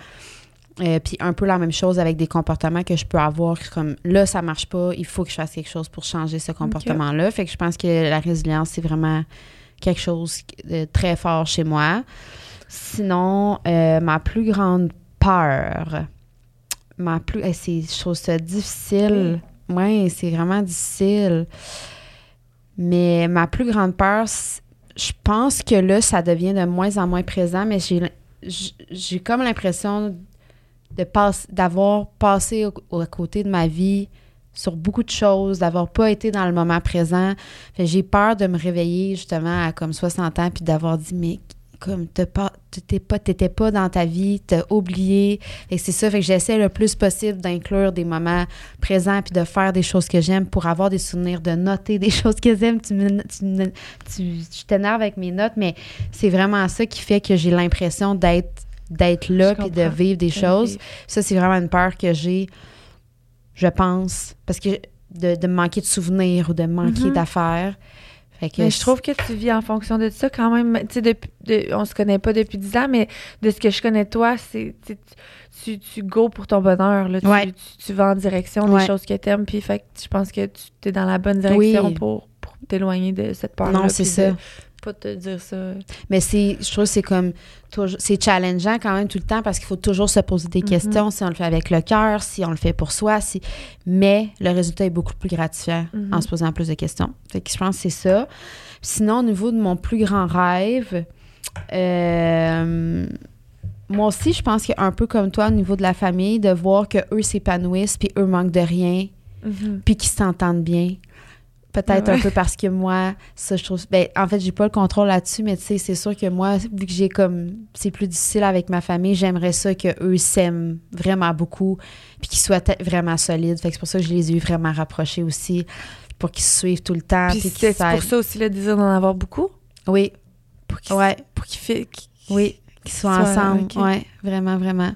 [0.82, 3.96] Euh, puis un peu la même chose avec des comportements que je peux avoir comme
[4.06, 7.32] là ça marche pas, il faut que je fasse quelque chose pour changer ce comportement-là.
[7.32, 9.24] Fait que je pense que la résilience c'est vraiment
[9.82, 12.04] quelque chose de très fort chez moi.
[12.72, 16.06] Sinon, euh, ma plus grande peur,
[17.00, 19.42] ma plus, eh, trouve ça difficile.
[19.68, 21.48] Ouais, c'est vraiment difficile.
[22.78, 24.28] Mais ma plus grande peur,
[24.96, 30.16] je pense que là, ça devient de moins en moins présent, mais j'ai, comme l'impression
[31.50, 34.10] d'avoir passé au, à côté de ma vie
[34.54, 37.34] sur beaucoup de choses, d'avoir pas été dans le moment présent.
[37.80, 41.40] J'ai peur de me réveiller justement à comme 60 ans puis d'avoir dit mais
[41.80, 45.40] comme t'as pas t'étais pas t'étais pas dans ta vie, t'as oublié.
[45.70, 48.44] Que c'est ça fait que j'essaie le plus possible d'inclure des moments
[48.82, 52.10] présents puis de faire des choses que j'aime pour avoir des souvenirs, de noter des
[52.22, 52.82] choses que j'aime.
[52.82, 53.66] Tu me- tu me-
[54.14, 55.74] tu- je t'énerve avec mes notes, mais
[56.12, 60.28] c'est vraiment ça qui fait que j'ai l'impression d'être d'être là puis de vivre des
[60.30, 60.72] De choses.
[60.72, 60.82] vivre.
[61.08, 62.48] Ça, c'est vraiment une peur que j'ai,
[63.54, 64.70] je pense, parce que
[65.12, 67.14] de, de manquer de souvenirs ou de me manquer Mhm.
[67.14, 67.76] d'affaires.
[68.40, 70.80] Fait que Mais je trouve que tu vis en fonction de ça quand même.
[70.88, 73.08] Tu sais, de- on se connaît pas depuis 10 ans, mais
[73.42, 74.76] de ce que je connais de toi, c'est
[75.64, 77.10] tu, tu, go pour ton bonheur.
[77.10, 77.20] Là.
[77.20, 77.48] Tu, Ouais.
[77.48, 77.54] tu,
[77.86, 78.80] tu vas en direction Ouais.
[78.82, 79.46] des choses que tu aimes.
[79.46, 81.94] Puis fait que je pense que tu es dans la bonne direction Oui.
[81.96, 84.32] pour, pour t'éloigner de cette peur Non, c'est ça.
[84.82, 85.74] Pas te dire ça.
[86.10, 87.34] Mais c'est, je trouve que c'est comme,
[87.98, 90.70] c'est challengeant quand même tout le temps parce qu'il faut toujours se poser des Mhm.
[90.70, 93.42] questions, si on le fait avec le cœur, si on le fait pour soi, si...
[93.86, 96.14] mais le résultat est beaucoup plus gratifiant Mhm.
[96.14, 97.10] en se posant plus de questions.
[97.32, 98.28] Fait que je pense que c'est ça.
[98.82, 101.04] Sinon, au niveau de mon plus grand rêve,
[101.74, 103.06] euh,
[103.90, 106.88] moi aussi, je pense qu'un peu comme toi au niveau de la famille, de voir
[106.88, 109.08] que eux s'épanouissent puis eux manquent de rien,
[109.44, 109.82] Mhm.
[109.84, 110.96] puis qu'ils s'entendent bien.
[111.84, 112.16] Peut-être Ouais.
[112.16, 113.84] un peu parce que moi, ça, je trouve.
[113.90, 116.58] Ben, en fait, j'ai pas le contrôle là-dessus, mais tu sais, c'est sûr que moi,
[116.58, 117.52] vu que j'ai comme.
[117.74, 121.78] C'est plus difficile avec ma famille, j'aimerais ça qu'eux s'aiment vraiment beaucoup,
[122.20, 123.60] puis qu'ils soient vraiment solides.
[123.60, 125.66] Fait que c'est pour ça que je les ai eu vraiment rapprochés aussi,
[126.18, 128.90] pour qu'ils se suivent tout le temps, Puis c'est pour ça aussi le désir d'en
[128.90, 129.50] avoir beaucoup?
[129.88, 130.12] Oui,
[130.68, 133.62] Pour qu'ils ouais, pour qu'ils qu'ils- oui, qu'ils soient soient- ensemble.
[133.64, 133.84] ok.
[133.84, 134.92] Ouais, vraiment, vraiment.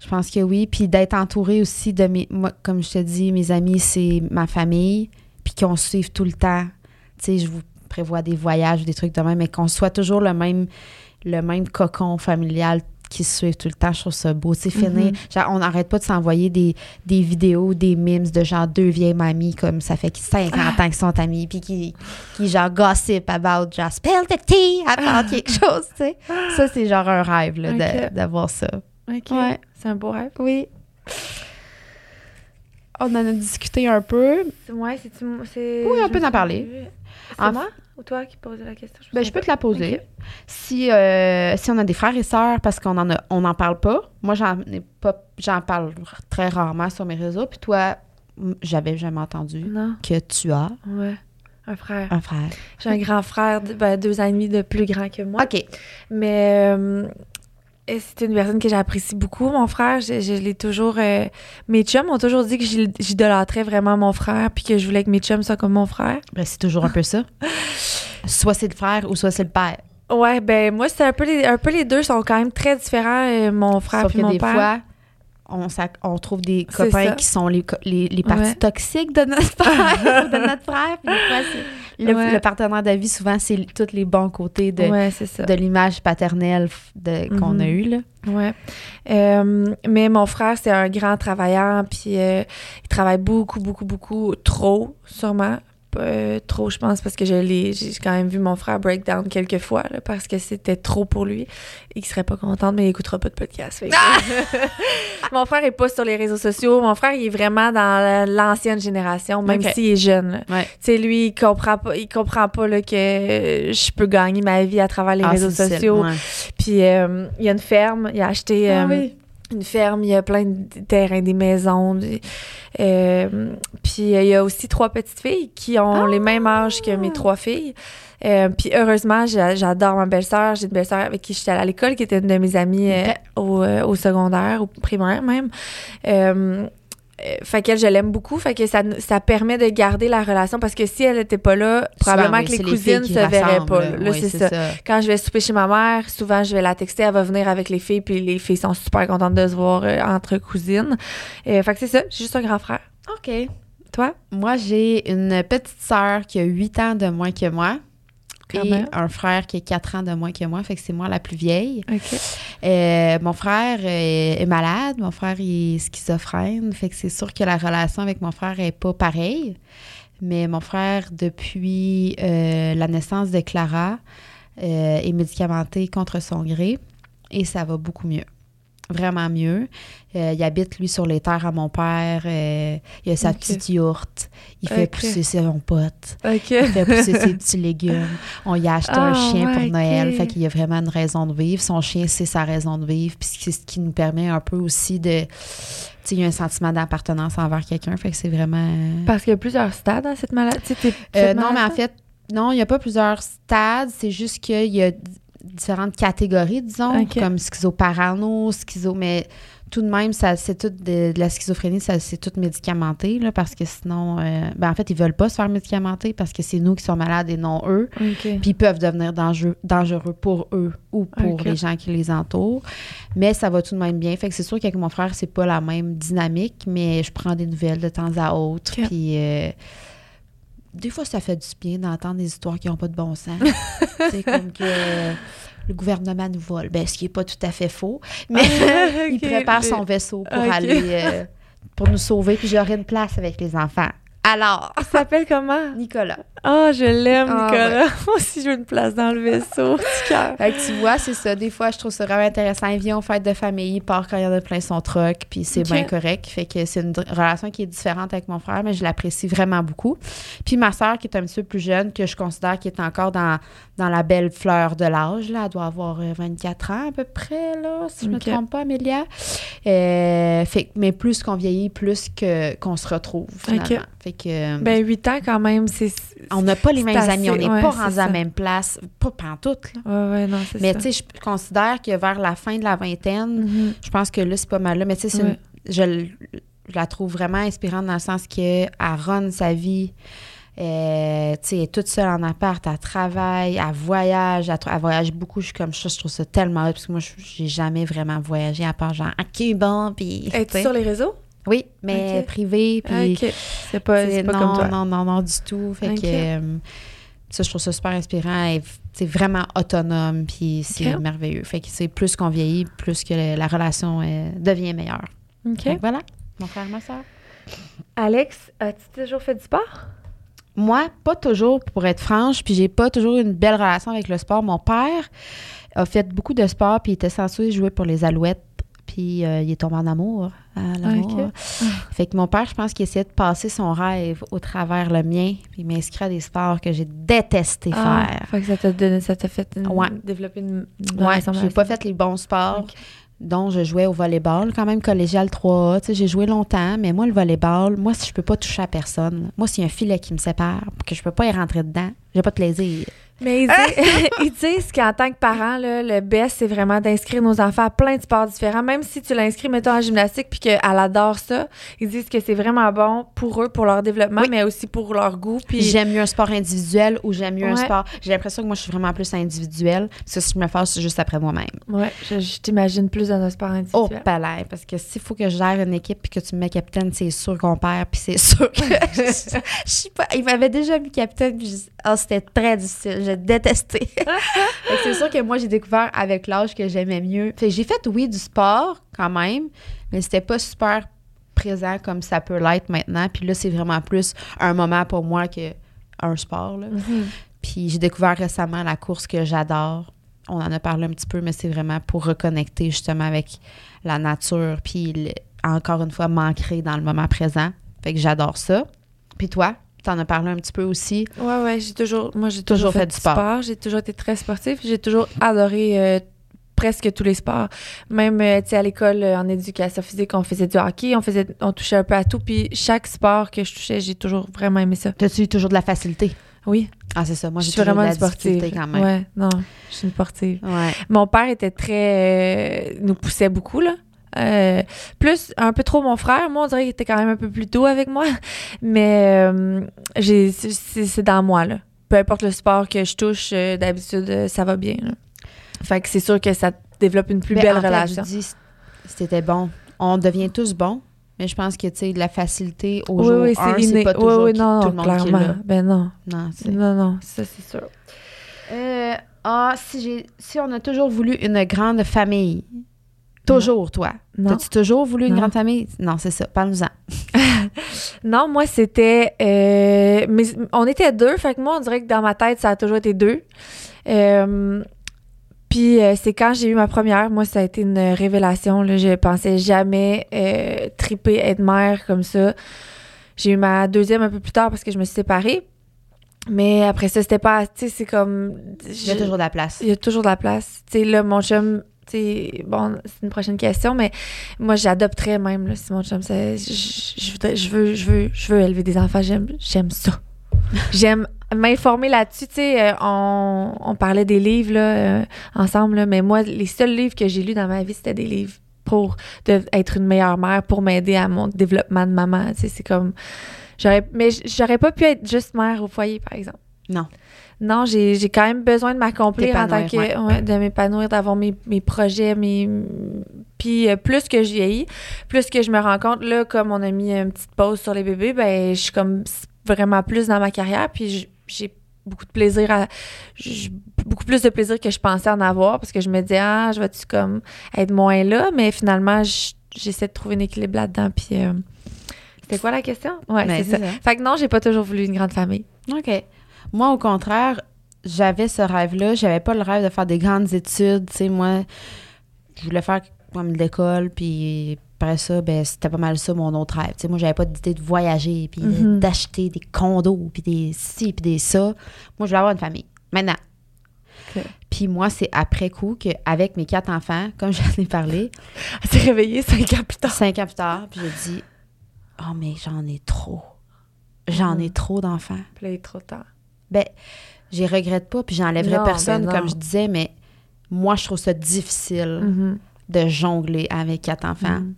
[0.00, 0.66] Je pense que oui.
[0.66, 2.26] Puis d'être entouré aussi de mes.
[2.30, 5.08] Moi, comme je te dis, mes amis, c'est ma famille.
[5.44, 6.64] Puis qu'on se suive tout le temps.
[7.18, 9.90] Tu sais, je vous prévois des voyages ou des trucs de même, mais qu'on soit
[9.90, 10.66] toujours le même,
[11.24, 12.80] le même cocon familial
[13.10, 13.92] qui se suivent tout le temps.
[13.92, 14.54] Je trouve ça beau.
[14.54, 15.04] C'est fini.
[15.04, 15.12] Mhm.
[15.32, 16.74] Genre, on n'arrête pas de s'envoyer des,
[17.06, 20.70] des vidéos, des memes de genre deux vieilles mamies, comme ça fait 50 Ah.
[20.82, 21.94] ans qu'ils sont amies, puis qui,
[22.36, 26.16] qui genre gossip about, genre, spill the tea about quelque chose, tu sais.
[26.56, 28.68] Ça, c'est genre un rêve, là, d'avoir ça.
[29.08, 29.30] OK.
[29.30, 29.60] Ouais.
[29.78, 30.30] C'est un beau rêve.
[30.40, 30.66] Oui.
[33.04, 34.44] On en a discuté un peu.
[34.72, 36.88] Ouais, c'est Oui, on je peut en parler.
[37.38, 39.00] C'est moi ou toi qui posais la question?
[39.12, 40.00] Ben, je peux te la poser.
[40.46, 43.54] Si, euh, si on a des frères et sœurs, parce qu'on en a, on n'en
[43.54, 44.10] parle pas.
[44.22, 45.92] Moi, j'en ai pas, j'en parle
[46.28, 47.46] très rarement sur mes réseaux.
[47.46, 47.96] Puis toi,
[48.62, 49.94] j'avais jamais entendu Non.
[50.02, 51.14] que tu as Ouais.
[51.66, 52.12] Un frère.
[52.12, 52.50] un frère.
[52.78, 55.44] J'ai un grand frère, de- ben, deux ans et demi de plus grand que moi.
[55.44, 55.64] OK.
[56.10, 57.06] Mais euh,
[57.88, 60.00] c'est une personne que j'apprécie beaucoup, mon frère.
[60.00, 60.96] Je, je l'ai toujours.
[60.98, 61.26] euh,
[61.68, 65.04] mes chums m'ont toujours dit que j'id- j'idolâtrais vraiment mon frère, puis que je voulais
[65.04, 66.18] que mes chums soient comme mon frère.
[66.32, 67.24] Ben, c'est toujours un peu ça.
[68.26, 69.76] soit c'est le frère ou soit c'est le père.
[70.10, 72.76] Ouais, ben moi, c'est un peu les, un peu les deux sont quand même très
[72.76, 74.52] différents, euh, mon frère que mon des père.
[74.52, 74.78] fois,
[75.48, 78.54] on, trouve des copains qui sont les, les, les parties Ouais.
[78.54, 80.98] toxiques de notre frère ou de notre frère.
[81.02, 82.32] Puis des fois, c'est le, Ouais.
[82.32, 85.10] le partenaire de vie, souvent, c'est tous les bons côtés de, ouais,
[85.56, 86.68] l'image paternelle
[87.38, 87.60] qu'on Mhm.
[87.60, 87.82] a eue.
[87.84, 87.98] Là.
[88.26, 88.54] Ouais.
[89.10, 92.42] Euh, mais mon frère, c'est un grand travailleur, puis euh,
[92.82, 95.58] il travaille beaucoup, beaucoup, beaucoup, trop, sûrement.
[95.98, 99.28] Euh, trop, je pense, parce que je l'ai, j'ai quand même vu mon frère breakdown
[99.28, 101.46] quelques fois, là, parce que c'était trop pour lui.
[101.94, 103.78] Il serait pas content, mais il écoutera pas de podcast.
[103.78, 103.94] fait que-
[105.32, 106.80] mon frère est pas sur les réseaux sociaux.
[106.80, 110.44] Mon frère, il est vraiment dans la- l'ancienne génération, même s'il est jeune.
[110.48, 110.64] Ouais.
[110.64, 112.94] Tu sais, lui, il comprend pas, il comprend pas là, que
[113.72, 116.02] je peux gagner ma vie à travers les Ah, réseaux sociaux.
[116.02, 116.12] ouais.
[116.58, 119.14] Puis euh, il y a une ferme, il a acheté Ah euh, oui.
[119.52, 121.94] Une ferme, il y a plein de terrains, des maisons.
[121.94, 122.20] des-
[122.80, 123.52] euh,
[123.82, 126.90] puis euh, il y a aussi trois petites filles qui ont les mêmes âges que
[126.96, 127.74] mes trois filles.
[128.24, 130.54] Euh, puis heureusement, j'a- j'adore ma belle-sœur.
[130.54, 132.90] J'ai une belle-sœur avec qui j'étais allée à l'école, qui était une de mes amies
[132.90, 135.50] euh, au secondaire, au primaire même.
[137.22, 138.38] Euh, fait qu'elle, je l'aime beaucoup.
[138.38, 141.88] Fait que ça, permet de garder la relation parce que si elle était pas là,
[142.00, 143.80] probablement Souvent, oui, que les cousines filles se verraient pas.
[143.80, 143.96] là.
[144.00, 144.50] Oui, c'est ça.
[144.86, 147.48] Quand je vais souper chez ma mère, souvent je vais la texter, elle va venir
[147.48, 150.96] avec les filles, puis les filles sont super contentes de se voir euh, entre cousines.
[151.46, 152.80] Euh, fait que c'est ça, j'ai juste un grand frère.
[153.16, 153.30] OK.
[153.92, 154.14] Toi?
[154.32, 157.78] Moi, j'ai une petite sœur qui a 8 ans de moins que moi.
[158.54, 158.88] Quand et même.
[158.92, 161.20] un frère qui a 4 ans de moins que moi, fait que c'est moi la
[161.20, 161.82] plus vieille.
[162.64, 167.58] Euh, mon frère est malade, mon frère est schizophrène, fait que c'est sûr que la
[167.58, 169.56] relation avec mon frère est pas pareille.
[170.22, 173.98] Mais mon frère, depuis euh, la naissance de Clara,
[174.62, 176.78] euh, est médicamenté contre son gré
[177.30, 178.24] et ça va beaucoup mieux.
[178.90, 179.68] Vraiment mieux.
[180.14, 182.22] Euh, il habite, lui, sur les terres à mon père.
[182.26, 184.30] euh, il a sa petite yourte.
[184.62, 186.16] Il fait pousser son pote.
[186.24, 188.06] Il fait pousser ses petits légumes.
[188.44, 190.12] On y a acheté un Ah, chien ouais, pour Noël.
[190.14, 191.62] Fait qu'il y a vraiment une raison de vivre.
[191.62, 193.16] Son chien, c'est sa raison de vivre.
[193.18, 195.22] Puis c'est ce qui nous permet un peu aussi de.
[195.22, 195.28] Tu
[196.04, 197.96] sais, il y a un sentiment d'appartenance envers quelqu'un.
[197.96, 198.68] Fait que c'est vraiment.
[199.06, 200.74] Parce qu'il y a plusieurs stades dans cette maladie.
[201.16, 201.92] Euh, non, mais en fait,
[202.32, 203.88] non, il n'y a pas plusieurs stades.
[203.90, 204.92] C'est juste qu'il y a
[205.44, 208.94] différentes catégories, disons, comme schizoparano, schizo.
[208.94, 209.26] Mais
[209.70, 213.32] tout de même, ça, c'est tout de, de la schizophrénie, ça, c'est tout médicamenté, là,
[213.32, 216.42] parce que sinon, euh, ben, en fait, ils veulent pas se faire médicamenter parce que
[216.42, 217.90] c'est nous qui sommes malades et non eux.
[217.96, 222.62] Puis ils peuvent devenir dangereux, dangereux pour eux ou pour les gens qui les entourent.
[223.16, 224.16] Mais ça va tout de même bien.
[224.16, 227.34] Fait que c'est sûr qu'avec mon frère, c'est pas la même dynamique, mais je prends
[227.34, 228.74] des nouvelles de temps à autre.
[228.74, 229.50] Puis euh,
[230.74, 233.40] des fois, ça fait du bien d'entendre des histoires qui n'ont pas de bon sens.
[234.10, 234.64] c'est comme que
[235.68, 236.68] le gouvernement nous vole.
[236.68, 238.00] Ben, ce qui n'est pas tout à fait faux.
[238.28, 238.42] Mais
[239.10, 240.82] il prépare mais- son vaisseau pour aller.
[240.90, 241.24] euh,
[241.76, 242.36] pour nous sauver.
[242.36, 243.88] Puis j'aurai une place avec les enfants.
[244.26, 245.72] Alors, Il s'appelle comment?
[245.76, 246.18] Nicolas.
[246.46, 247.84] Oh, je l'aime, Ah, Nicolas.
[248.06, 250.36] Moi aussi, je veux une place dans le vaisseau du cœur.
[250.36, 251.34] Fait que tu vois, c'est ça.
[251.34, 252.66] Des fois, je trouve ça vraiment intéressant.
[252.68, 254.80] Il vient aux fêtes de famille, il part quand il y en a plein son
[254.82, 255.66] truck, puis c'est Ok.
[255.72, 256.26] bien correct.
[256.26, 259.62] Fait que c'est une relation qui est différente avec mon frère, mais je l'apprécie vraiment
[259.62, 259.96] beaucoup.
[260.44, 262.80] Puis ma soeur, qui est un petit peu plus jeune, que je considère qui est
[262.80, 263.38] encore dans,
[263.78, 265.42] dans la belle fleur de l'âge, là.
[265.44, 268.22] Elle doit avoir euh, 24 ans à peu près, là, si je me Ok.
[268.24, 269.04] trompe pas, Amélia.
[269.66, 273.64] Euh, fait mais plus qu'on vieillit, plus que, qu'on se retrouve, finalement.
[273.64, 273.80] Ok.
[274.02, 274.58] Fait que...
[274.58, 275.92] Ben, 8 ans quand même, c'est.
[276.32, 278.12] on n'a pas les mêmes assez- amis, on n'est ouais, pas c'est rendus à la
[278.12, 279.80] même place, pas pantoute, là.
[279.84, 282.76] Ouais, ouais, non, c'est Mais tu sais, je considère que vers la fin de la
[282.76, 283.74] vingtaine, Mhm.
[283.84, 284.84] je pense que là, c'est pas mal là.
[284.84, 285.38] Mais tu sais, Ouais.
[285.68, 286.06] je,
[286.74, 289.92] la trouve vraiment inspirante dans le sens qu'elle run sa vie.
[290.56, 295.12] Euh, tu sais, elle est toute seule en appart, elle travaille, elle voyage, elle, voyage
[295.12, 295.40] beaucoup.
[295.40, 297.84] Je suis comme ça, je trouve ça tellement hot, parce que moi, je- j'ai jamais
[297.84, 300.28] vraiment voyagé à part genre à Cuba, puis.
[300.30, 301.14] tu Es-tu sur les réseaux?
[301.46, 303.18] Oui, mais privé, puis.
[303.70, 304.68] C'est pas, c'est pas non, comme toi.
[304.68, 305.74] non, non, non, du tout.
[305.74, 306.56] Fait que euh,
[307.30, 308.58] ça, je trouve ça super inspirant.
[308.92, 311.44] C'est vraiment autonome, puis c'est merveilleux.
[311.44, 315.04] Fait que c'est plus qu'on vieillit, plus que la, la relation euh, devient meilleure.
[315.46, 315.64] OK.
[315.64, 316.00] Que voilà,
[316.40, 317.02] mon frère, ma soeur.
[317.96, 319.86] Alex, as-tu toujours fait du sport?
[320.56, 324.16] Moi, pas toujours, pour être franche, puis j'ai pas toujours une belle relation avec le
[324.18, 324.42] sport.
[324.42, 325.10] Mon père
[325.74, 328.44] a fait beaucoup de sport, puis il était censé jouer pour les Alouettes,
[328.94, 330.30] puis euh, il est tombé en amour.
[330.54, 331.18] à l'amour.
[331.18, 331.32] Ok.
[331.90, 335.02] Fait que mon père, je pense qu'il essayait de passer son rêve au travers le
[335.02, 338.28] mien, puis il m'inscrit à des sports que j'ai détesté Ah, faire.
[338.28, 339.88] fait que ça t'a donné, ça t'a fait une- Ouais.
[340.04, 342.66] développer une, une Ouais, relation j'ai pas fait les bons sports.
[343.20, 345.80] Dont je jouais au volleyball, quand même collégial 3A.
[345.80, 348.62] Tu sais, j'ai joué longtemps, mais moi, le volleyball, moi, si je peux pas toucher
[348.62, 351.26] à personne, moi, s'il y a un filet qui me sépare, que je peux pas
[351.26, 352.86] y rentrer dedans, j'ai pas de plaisir.
[353.20, 357.22] Mais ils disent, ils disent qu'en tant que parent, là, le best, c'est vraiment d'inscrire
[357.22, 358.62] nos enfants à plein de sports différents.
[358.62, 361.48] Même si tu l'inscris, mettons, en gymnastique, puis qu'elle adore ça,
[361.80, 364.28] ils disent que c'est vraiment bon pour eux, pour leur développement, Oui.
[364.30, 365.38] mais aussi pour leur goût.
[365.46, 367.84] Puis J'aime mieux un sport individuel ou j'aime mieux un sport.
[368.02, 369.88] J'ai l'impression que moi, je suis vraiment plus individuelle.
[370.04, 371.46] Parce que si je me fasse, c'est juste après moi-même.
[371.68, 374.02] ouais, je, je t'imagine plus dans un sport Oh, individuel.
[374.02, 374.44] palais.
[374.50, 376.90] Parce que s'il faut que je gère une équipe puis que tu me mets capitaine,
[376.92, 377.86] c'est sûr qu'on perd.
[377.90, 378.62] Puis c'est sûr que.
[378.94, 379.12] je
[379.70, 380.08] sais pas.
[380.16, 381.38] Il m'avait déjà mis capitaine.
[381.38, 383.03] Puis oh, c'était très difficile.
[383.04, 383.78] J'ai détesté.
[383.96, 387.32] Fait que c'est sûr que moi, j'ai découvert avec l'âge que j'aimais mieux.
[387.36, 389.48] Fait j'ai fait, oui, du sport quand même,
[389.92, 390.86] mais c'était pas super
[391.34, 393.08] présent comme ça peut l'être maintenant.
[393.12, 395.52] Puis là, c'est vraiment plus un moment pour moi que
[396.02, 396.58] un sport.
[396.58, 396.68] Là.
[396.68, 397.06] Mhm.
[397.42, 399.92] Puis j'ai découvert récemment la course que j'adore.
[400.28, 403.38] On en a parlé un petit peu, mais c'est vraiment pour reconnecter justement avec
[403.84, 405.12] la nature, puis le-
[405.46, 407.50] encore une fois, m'ancrer dans le moment présent.
[407.82, 408.64] Fait que j'adore ça.
[409.18, 411.06] Puis toi, t'en as parlé un petit peu aussi.
[411.18, 413.12] Ouais, ouais, j'ai toujours, moi, j'ai toujours, Toujours fait, fait du sport.
[413.14, 413.42] sport.
[413.42, 414.58] J'ai toujours été très sportive.
[414.64, 416.00] J'ai toujours adoré euh,
[416.56, 417.48] presque tous les sports.
[417.90, 421.02] Même, euh, tu sais, à l'école, euh, en éducation physique, on faisait du hockey, on
[421.02, 422.18] faisait, on touchait un peu à tout.
[422.18, 424.92] Puis chaque sport que je touchais, j'ai toujours vraiment aimé ça.
[424.92, 426.12] T'as-tu toujours de la facilité?
[426.46, 427.30] Oui, Ah, c'est ça.
[427.30, 428.50] Moi, je j'ai toujours vraiment de la sportive.
[428.54, 428.82] quand même.
[428.82, 429.30] Ouais, non,
[429.70, 430.38] je suis une sportive.
[430.42, 430.72] Ouais.
[430.90, 432.70] Mon père était très.
[432.72, 433.76] euh, nous poussait beaucoup, là.
[434.16, 434.62] Euh,
[434.98, 436.30] plus un peu trop mon frère.
[436.30, 438.04] Moi, on dirait qu'il était quand même un peu plus doux avec moi.
[438.62, 439.60] Mais euh,
[439.96, 441.58] j'ai, c'est, c'est dans moi, là.
[441.88, 444.76] Peu importe le sport que je touche, euh, d'habitude, ça va bien.
[444.82, 444.92] là.
[445.62, 446.50] Fait que c'est sûr que ça
[446.80, 448.02] développe une plus Ben, belle en fait, relation.
[448.02, 448.26] dis,
[448.86, 449.50] c'était bon.
[449.78, 450.80] On devient tous bons,
[451.18, 453.62] mais je pense que, tu sais, de la facilité au oui, jour oui, un, c'est
[453.62, 455.26] c'est pas Oui, toujours oui, qui- non, tout non, le monde qui est clairement.
[455.28, 455.36] là.
[455.44, 455.90] Ben non.
[456.12, 456.50] Non, c'est...
[456.50, 457.66] Non, non, ça, c'est sûr.
[458.52, 462.44] Euh, ah, si, j'ai, si on a toujours voulu une grande famille.
[463.26, 463.92] Toujours, toi.
[464.22, 465.20] T'as-tu toujours voulu une Non.
[465.20, 465.66] grande famille?
[465.78, 466.26] Non, c'est ça.
[466.26, 466.68] Parle-nous-en.
[468.04, 469.14] Non, moi, c'était.
[469.20, 472.50] euh, mais on était deux, fait que moi, on dirait que dans ma tête, ça
[472.50, 473.22] a toujours été deux.
[473.88, 474.62] Euh,
[475.48, 478.62] puis euh, c'est quand j'ai eu ma première, moi, ça a été une révélation.
[478.62, 480.06] Là, je pensais jamais
[480.76, 482.34] triper, être mère comme ça.
[483.16, 485.46] J'ai eu ma deuxième un peu plus tard parce que je me suis séparée.
[486.28, 487.46] Mais après ça, c'était pas.
[487.46, 488.38] Tu sais, c'est comme.
[488.66, 489.58] Il y a toujours de la place.
[489.60, 490.62] il y a toujours de la place.
[490.70, 491.62] Tu sais, là, mon chum,
[492.46, 493.90] bon, c'est une prochaine question, mais
[494.38, 498.62] moi, j'adopterais même, là, si mon chum, je, je, veux, je veux, je veux élever
[498.62, 500.00] des enfants, j'aime, j'aime ça.
[500.72, 505.86] J'aime m'informer là-dessus, tu sais, euh, on, on parlait des livres, là, euh, ensemble, là,
[505.86, 508.96] mais moi, les seuls livres que j'ai lus dans ma vie, c'était des livres pour
[509.24, 512.62] de- être une meilleure mère, pour m'aider à mon développement de maman, tu sais, c'est
[512.62, 512.92] comme,
[513.58, 516.38] j'aurais, mais j'aurais pas pu être juste mère au foyer, par exemple.
[516.68, 516.86] Non.
[517.40, 521.16] Non, j'ai j'ai quand même besoin de m'accomplir en tant que ouais, de m'épanouir, d'avoir
[521.16, 522.48] mes, mes projets, mes
[523.38, 524.66] puis euh, plus que je vieillis,
[525.08, 527.74] plus que je me rends compte là comme on a mis une petite pause sur
[527.74, 529.02] les bébés, ben je suis comme
[529.44, 531.52] vraiment plus dans ma carrière puis j'ai
[531.84, 532.66] beaucoup de plaisir à
[533.84, 536.50] beaucoup plus de plaisir que je pensais en avoir parce que je me dis ah,
[536.54, 537.20] je vais-tu comme
[537.56, 539.02] être moins là, mais finalement
[539.54, 541.32] j'essaie de trouver un équilibre là-dedans puis euh,
[542.22, 542.92] C'était quoi la question?
[543.08, 543.66] Ouais, Ben, c'est c'est ça.
[543.66, 543.72] ça.
[543.82, 545.44] Fait que non, j'ai pas toujours voulu une grande famille.
[545.70, 546.04] OK.
[546.54, 547.40] Moi, au contraire,
[547.84, 548.94] j'avais ce rêve-là.
[548.94, 550.88] J'avais pas le rêve de faire des grandes études.
[550.88, 551.42] Tu sais, moi,
[552.36, 552.80] je voulais faire
[553.12, 556.70] comme de l'école, puis après ça, ben, c'était pas mal ça mon autre rêve.
[556.76, 558.78] Tu sais, moi, j'avais pas d'idée de voyager, puis Mhm.
[558.80, 561.40] d'acheter des condos, puis des ci, puis des ça.
[561.42, 561.54] Moi,
[562.00, 562.66] je voulais avoir une famille.
[562.92, 563.16] Maintenant.
[564.48, 568.12] Puis moi, c'est après coup qu'avec mes quatre enfants, comme j'en ai parlé,
[568.62, 569.90] Elle s'est réveillée cinq ans plus tard.
[569.90, 571.22] cinq ans plus tard, puis j'ai dit
[572.00, 573.22] «Oh, mais j'en ai trop.
[574.06, 574.52] J'en ai Mhm.
[574.52, 576.04] trop d'enfants.» Puis là, il est trop tard.
[576.50, 576.64] Ben,
[577.32, 579.90] j'y regrette pas, puis j'enlèverai personne, ben comme je disais, mais
[580.50, 582.38] moi, je trouve ça difficile Mhm.
[582.68, 584.40] de jongler avec quatre enfants.
[584.40, 584.54] Mhm.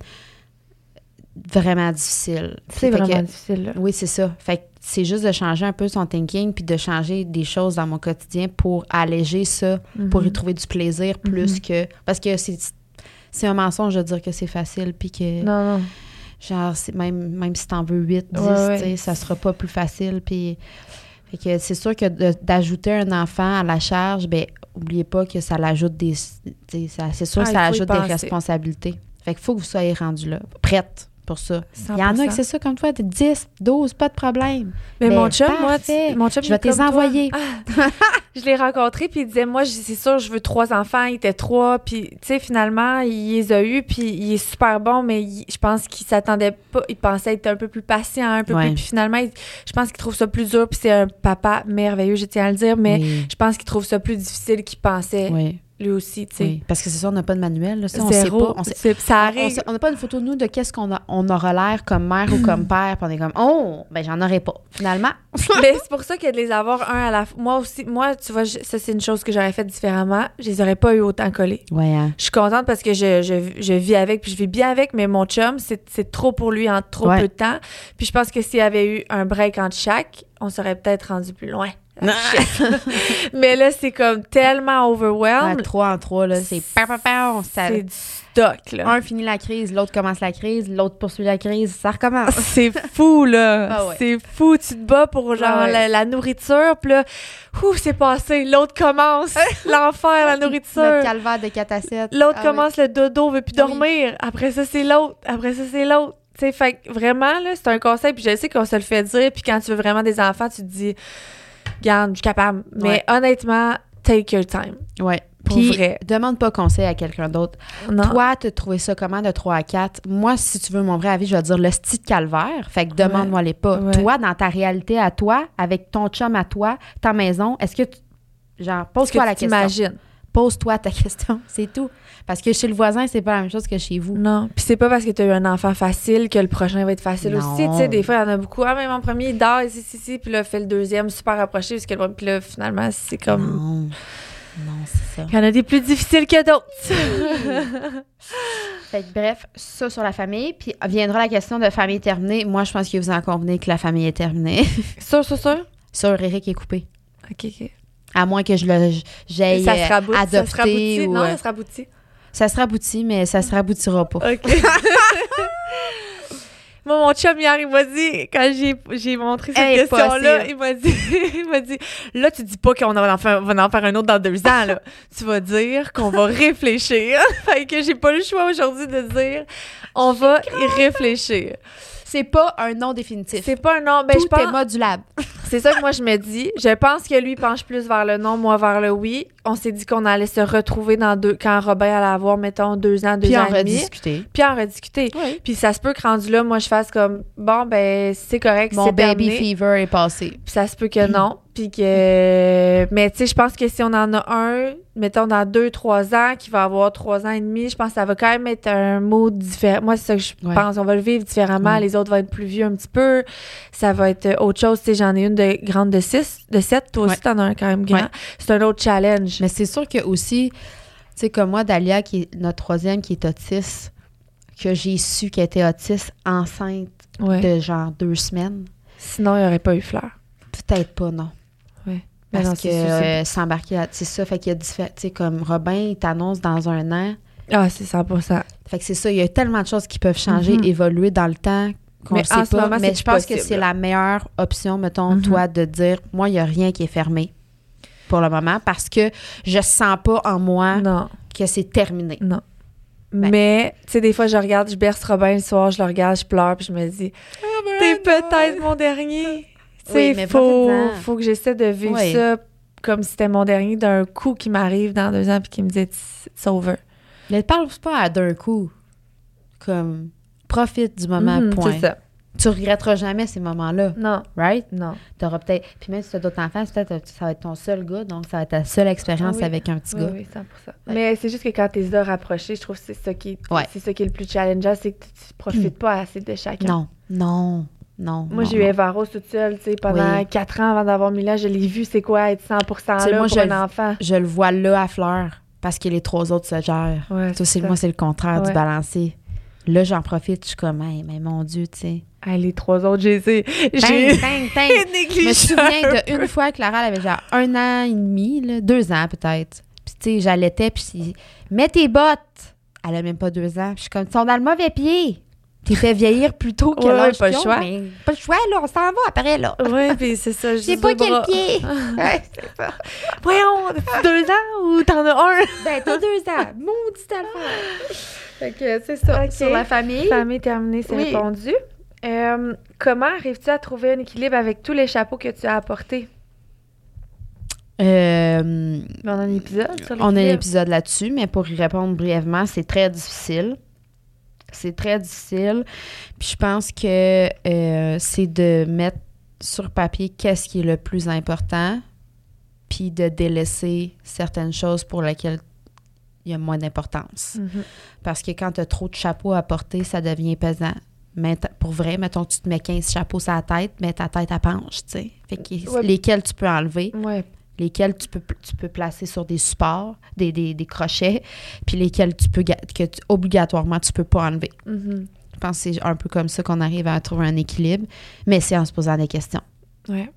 [1.53, 2.57] Vraiment difficile.
[2.71, 3.73] C'est Fait que- vraiment difficile, là.
[3.77, 4.35] Oui, c'est ça.
[4.39, 7.75] Fait que c'est juste de changer un peu son thinking, puis de changer des choses
[7.75, 9.81] dans mon quotidien pour alléger ça,
[10.11, 10.33] pour y Mhm.
[10.33, 11.87] trouver du plaisir plus que...
[12.05, 12.59] Parce que c'est...
[13.43, 15.83] Un mensonge de dire que c'est facile, puis que, Non, non.
[16.41, 18.97] genre, même, même si t'en veux 8, 10, Ouais, ouais.
[18.97, 20.57] ça sera pas plus facile, puis...
[21.31, 22.07] Fait que c'est sûr que
[22.43, 26.15] d'ajouter un enfant à la charge, ben oubliez pas que ça l'ajoute des...
[26.15, 28.95] C'est sûr Ah, que il ça ajoute des responsabilités.
[29.25, 31.63] Fait qu'il faut que vous soyez rendu là, prête pour ça.
[31.91, 32.27] Il y en a 100%.
[32.29, 34.73] que c'est ça comme toi, t'es 10, 12, pas de problème.
[35.01, 36.15] Mais Ben, mon chum, moi, parfait.
[36.15, 37.31] mon chum, Je vais te les envoyer.
[37.35, 37.39] Ah,
[38.37, 41.05] je l'ai rencontré, puis il disait, moi, c'est sûr, je veux trois enfants.
[41.05, 44.79] Il était trois, puis, tu sais, finalement, il les a eus, puis il est super
[44.81, 48.31] bon, mais il- je pense qu'il s'attendait pas, il pensait être un peu plus patient,
[48.31, 48.67] un peu Ouais.
[48.69, 49.33] plus, puis finalement, il-
[49.67, 52.51] je pense qu'il trouve ça plus dur, puis c'est un papa merveilleux, je tiens à
[52.51, 55.91] le dire, mais oui, je pense qu'il trouve ça plus difficile qu'il pensait, oui, lui
[55.91, 56.45] aussi, tu sais.
[56.45, 56.63] oui.
[56.67, 57.81] Parce que c'est ça, on n'a pas de manuel.
[57.81, 58.55] Là, ça, on sait pas.
[58.57, 59.61] On sait- ça arrive.
[59.67, 62.07] on n'a pas une photo de nous de qu'est-ce qu'on a, on aura l'air comme
[62.07, 62.97] mère ou comme père.
[62.97, 64.55] Puis on est comme, oh, ben j'en aurais pas.
[64.71, 65.11] Finalement,
[65.61, 67.43] Mais c'est pour ça que de les avoir un à la fois.
[67.43, 70.25] Moi aussi, moi, tu vois, je- ça, c'est une chose que j'aurais faite différemment.
[70.39, 71.63] Je les aurais pas eu autant collés.
[71.71, 72.13] ouais, hein.
[72.17, 74.95] Je suis contente parce que je, je, je vis avec, puis je vis bien avec,
[74.95, 77.21] mais mon chum, c'est c'est trop pour lui en trop Ouais.
[77.21, 77.59] peu de temps.
[77.99, 81.09] Puis je pense que s'il y avait eu un break entre chaque, on serait peut-être
[81.13, 81.69] rendu plus loin.
[82.03, 82.13] Ah,
[83.33, 85.63] mais là, c'est comme tellement overwhelmed.
[85.63, 86.63] trois en trois, là, c'est
[87.43, 88.89] c'est du stock, là.
[88.89, 92.35] Un finit la crise, l'autre commence la crise, l'autre poursuit la crise, ça recommence.
[92.37, 93.69] C'est fou, là.
[93.71, 93.95] Ah ouais.
[93.99, 94.57] C'est fou.
[94.59, 95.73] Tu te bats pour, genre, Ah ouais.
[95.73, 97.05] la, la nourriture, puis là,
[97.63, 98.45] ouh, c'est passé.
[98.45, 99.35] L'autre commence.
[99.65, 100.83] L'enfer, la nourriture.
[100.83, 102.15] Notre calvaire de 4 à 7.
[102.15, 103.57] L'autre Ah commence le dodo, veut plus oui.
[103.57, 104.17] dormir.
[104.21, 105.17] Après ça, c'est l'autre.
[105.25, 106.15] Après ça, c'est l'autre.
[106.39, 108.13] Tu sais, fait que vraiment, là, c'est un conseil.
[108.13, 109.33] Puis je sais qu'on se le fait dire.
[109.33, 110.95] Puis quand tu veux vraiment des enfants, tu te dis,
[111.83, 112.65] garde, je suis capable.
[112.75, 113.05] Mais Ouais.
[113.09, 114.77] honnêtement, take your time.
[115.01, 115.05] oui.
[115.07, 115.21] Ouais.
[115.45, 115.97] Pour Puis, vrai.
[116.05, 117.57] demande pas conseil à quelqu'un d'autre.
[118.11, 120.01] Toi, tu trouvé ça comment de 3 à 4?
[120.09, 122.69] Moi, si tu veux mon vrai avis, je vais dire le style calvaire.
[122.69, 123.79] Fait que demande-moi les pas.
[123.79, 123.93] Ouais.
[123.93, 127.85] Toi, dans ta réalité à toi, avec ton chum à toi, ta maison, est-ce que
[127.85, 127.99] tu.
[128.59, 129.93] Genre, pose-toi la tu question.
[130.33, 131.41] Pose-toi ta question.
[131.47, 131.91] C'est tout.
[132.27, 134.17] Parce que chez le voisin, c'est pas la même chose que chez vous.
[134.19, 134.49] Non.
[134.55, 136.91] Puis c'est pas parce que tu as eu un enfant facile que le prochain va
[136.93, 137.53] être facile Non.
[137.55, 137.69] aussi.
[137.69, 138.65] Tu sais, des fois, il y en a beaucoup.
[138.65, 140.19] Ah, mais mon premier, il dort ici, ici, ici.
[140.19, 141.77] Puis là, fait le deuxième super rapproché.
[141.77, 143.47] Parce que le- Puis là, finalement, c'est comme.
[143.57, 143.89] Non.
[144.65, 145.27] Non, c'est ça.
[145.29, 146.67] Il y en a des plus difficiles que d'autres.
[148.91, 150.55] Fait que bref, ça sur la famille.
[150.55, 152.45] Puis viendra la question de famille terminée.
[152.45, 154.65] Moi, je pense que vous en convenez que la famille est terminée.
[154.99, 155.59] sûr, sûr, sûr?
[155.93, 156.87] Sur Eric est coupé.
[157.31, 157.71] OK, OK.
[158.15, 158.93] À moins que je le
[159.29, 161.07] j'aille ça se euh, ça se adopter raboutit.
[161.07, 161.87] ou Non, euh, ça se raboutit.
[162.37, 164.19] Ça se raboutit, mais ça se raboutira pas.
[164.19, 164.43] OK.
[166.85, 170.75] Moi, mon chum, hier, il m'a dit, quand j'ai, j'ai montré cette question-là, il m'a
[170.75, 170.95] dit,
[171.35, 171.79] il m'a dit,
[172.13, 174.47] là, tu dis pas qu'on va en faire, va en faire un autre dans deux
[174.47, 174.83] ans, là.
[175.17, 177.19] tu vas dire qu'on va réfléchir.
[177.47, 179.47] fait que j'ai pas le choix aujourd'hui de dire,
[179.95, 181.57] on va y réfléchir.
[182.09, 183.41] C'est pas un nom définitif.
[183.45, 185.03] C'est pas un nom, ben, Tout je pense, est modulable.
[185.51, 186.53] c'est ça que moi, je me dis.
[186.57, 189.27] Je pense que lui penche plus vers le non, moi vers le oui.
[189.45, 193.05] On s'est dit qu'on allait se retrouver dans deux, quand Robin allait avoir, mettons, deux
[193.05, 193.77] ans, deux Puis ans en et demi.
[193.77, 194.25] rediscuter.
[194.33, 195.11] Puis en rediscuter.
[195.17, 195.41] Oui.
[195.43, 198.75] Puis ça se peut que rendu là, moi, je fasse comme, bon, ben, c'est correct,
[198.75, 199.55] Mon c'est baby terminé.
[199.55, 200.31] fever est passé.
[200.45, 201.39] Puis ça se peut que non.
[201.57, 202.87] Puis que...
[202.93, 206.15] Mais tu sais, je pense que si on en a un, mettons, dans deux, trois
[206.15, 208.47] ans, qui va avoir trois ans et demi, je pense que ça va quand même
[208.47, 209.81] être un mot différent.
[209.83, 210.55] Moi, c'est ça que je Ouais.
[210.55, 210.77] pense.
[210.77, 211.71] On va le vivre différemment.
[211.77, 211.81] Ouais.
[211.81, 213.25] Les autres vont être plus vieux un petit peu.
[213.73, 214.81] Ça va être euh, autre chose.
[214.81, 216.93] Tu sais, j'en ai une de grande de six, de sept.
[216.93, 218.09] Toi aussi, t'en as un quand même grand.
[218.39, 219.39] C'est un autre challenge.
[219.41, 220.59] Mais c'est sûr que aussi, tu
[221.15, 223.95] sais, comme moi, Dalia, qui est notre troisième, qui est autiste,
[224.63, 226.89] que j'ai su qu'elle était autiste enceinte
[227.19, 228.67] de genre deux semaines.
[228.99, 230.11] Sinon, il n'y aurait pas eu fleur.
[230.53, 231.31] Peut-être pas, non.
[232.39, 234.25] Mais Parce non, que euh, s'embarquer, c'est ça.
[234.25, 234.89] Fait qu'il y a différents.
[234.97, 237.15] Tu sais, comme Robin, il t'annonce dans un an.
[237.53, 238.05] Ah, c'est 100
[238.69, 239.11] Fait que c'est ça.
[239.11, 240.65] Il y a tellement de choses qui peuvent changer, Mhm.
[240.65, 241.71] évoluer dans le temps
[242.05, 242.63] qu'on sait en ce pas.
[242.63, 245.23] moment, Mais je pense que c'est la meilleure option, mettons, Mhm.
[245.23, 247.33] toi, de dire moi, il n'y a rien qui est fermé
[248.09, 249.11] pour le moment parce que
[249.45, 251.09] je sens pas en moi Non.
[251.37, 252.19] que c'est terminé.
[252.21, 252.41] Non.
[253.13, 253.31] Ben.
[253.31, 256.17] Mais, tu sais, des fois, je regarde, je berce Robin le soir, je le regarde,
[256.19, 257.13] je pleure, puis je me dis,
[257.79, 259.47] t'es peut-être mon dernier.
[259.95, 260.71] Oui, mais faut,
[261.03, 262.13] faut que j'essaie de vivre Oui.
[262.13, 262.37] ça
[262.83, 265.69] comme si c'était mon dernier d'un coup qui m'arrive dans deux ans, puis qui me
[265.69, 266.77] dit, it's over.
[267.31, 268.71] Ne parle pas à d'un coup.
[269.59, 270.11] Comme,
[270.49, 271.73] profite du moment, Mhm, point.
[271.73, 271.99] C'est ça.
[272.39, 274.67] Tu regretteras jamais ces moments-là, Non, right?
[274.71, 274.93] non.
[275.19, 275.67] T'auras peut-être.
[275.81, 278.05] Puis même si tu as d'autres enfants, peut-être euh, ça va être ton seul gars,
[278.05, 279.45] donc ça va être ta seule expérience Ah oui.
[279.47, 280.11] avec un petit Oui, gars.
[280.13, 280.75] oui, 100 Ouais.
[280.95, 283.63] Mais c'est juste que quand t'es as rapprochés, je trouve que c'est ça qui, Ouais.
[283.73, 286.35] c'est ça qui est le plus challengeant, c'est que tu, tu profites pas assez de
[286.35, 286.67] chacun.
[286.69, 287.67] Non, non,
[287.99, 288.29] non.
[288.31, 288.63] Moi, j'ai eu.
[288.63, 290.27] Eva Rose toute seule, tu sais, pendant Oui.
[290.27, 291.37] quatre ans avant d'avoir mis là.
[291.37, 293.97] Je l'ai vu, c'est quoi être 100% là moi, pour je un enfant?
[294.01, 297.07] Je le vois là à fleur parce que les trois autres se gèrent.
[297.11, 298.49] Ouais, c'est moi, c'est le contraire Ouais.
[298.49, 299.17] du balancier.
[299.67, 302.05] Là, j'en profite, je suis comme, Hey, mais mon Dieu, tu sais.
[302.39, 303.45] Les trois autres, j'ai j'ai.
[303.75, 308.61] Je me souviens d'une fois que Clara elle avait genre un an et demi, là,
[308.61, 309.63] deux ans peut-être.
[309.85, 311.15] Puis tu sais, j'allaitais, puis
[311.51, 312.19] mets tes bottes.
[312.89, 313.69] Elle a même pas deux ans.
[313.75, 315.23] Puis je suis comme, ils sont dans le mauvais pied.
[315.67, 317.59] T'es fait vieillir plus tôt que Ouais, l'âge pas le choix.
[317.59, 319.57] mais Pas le choix, là, on s'en va après, là.
[319.69, 320.53] Oui, puis c'est ça.
[320.57, 321.23] Je sais pas quel bras.
[321.23, 321.61] pied.
[321.99, 322.71] Ouais, c'est ça.
[323.23, 323.69] Voyons,
[324.03, 325.41] deux ans ou t'en as un?
[325.65, 326.53] Ben, t'as deux ans.
[326.57, 327.97] Maudit affaire.
[328.39, 329.29] Fait que c'est ça.
[329.31, 330.07] Sur la famille.
[330.09, 331.05] Famille terminée, c'est Oui.
[331.07, 331.53] répondu.
[332.05, 336.09] Euh, comment arrives-tu à trouver un équilibre avec tous les chapeaux que tu as apportés?
[337.81, 341.95] Euh, On a un épisode sur On a un épisode là-dessus, mais pour y répondre
[341.95, 343.57] brièvement, c'est très difficile.
[344.53, 345.65] C'est très difficile.
[346.19, 348.99] Puis je pense que euh, c'est de mettre
[349.41, 351.81] sur papier qu'est-ce qui est le plus important,
[352.69, 355.41] puis de délaisser certaines choses pour lesquelles
[356.25, 357.37] il y a moins d'importance.
[357.39, 357.63] Mhm.
[358.03, 360.75] Parce que quand tu as trop de chapeaux à porter, ça devient pesant.
[361.15, 364.09] Mais pour vrai, mettons que tu te mets 15 chapeaux sur la tête, mais ta
[364.09, 365.11] tête, elle penche, tu sais.
[365.29, 365.83] Fait que Ouais.
[365.83, 367.25] lesquels tu peux enlever Ouais.
[367.59, 371.23] Lesquels tu peux, tu peux placer sur des supports, des, des, des crochets,
[371.67, 374.51] puis lesquels tu peux que tu- obligatoirement tu peux pas enlever.
[374.67, 375.07] Mhm.
[375.35, 377.87] Je pense que c'est un peu comme ça qu'on arrive à trouver un équilibre,
[378.27, 379.43] mais c'est en se posant des questions.
[379.89, 380.11] Ouais.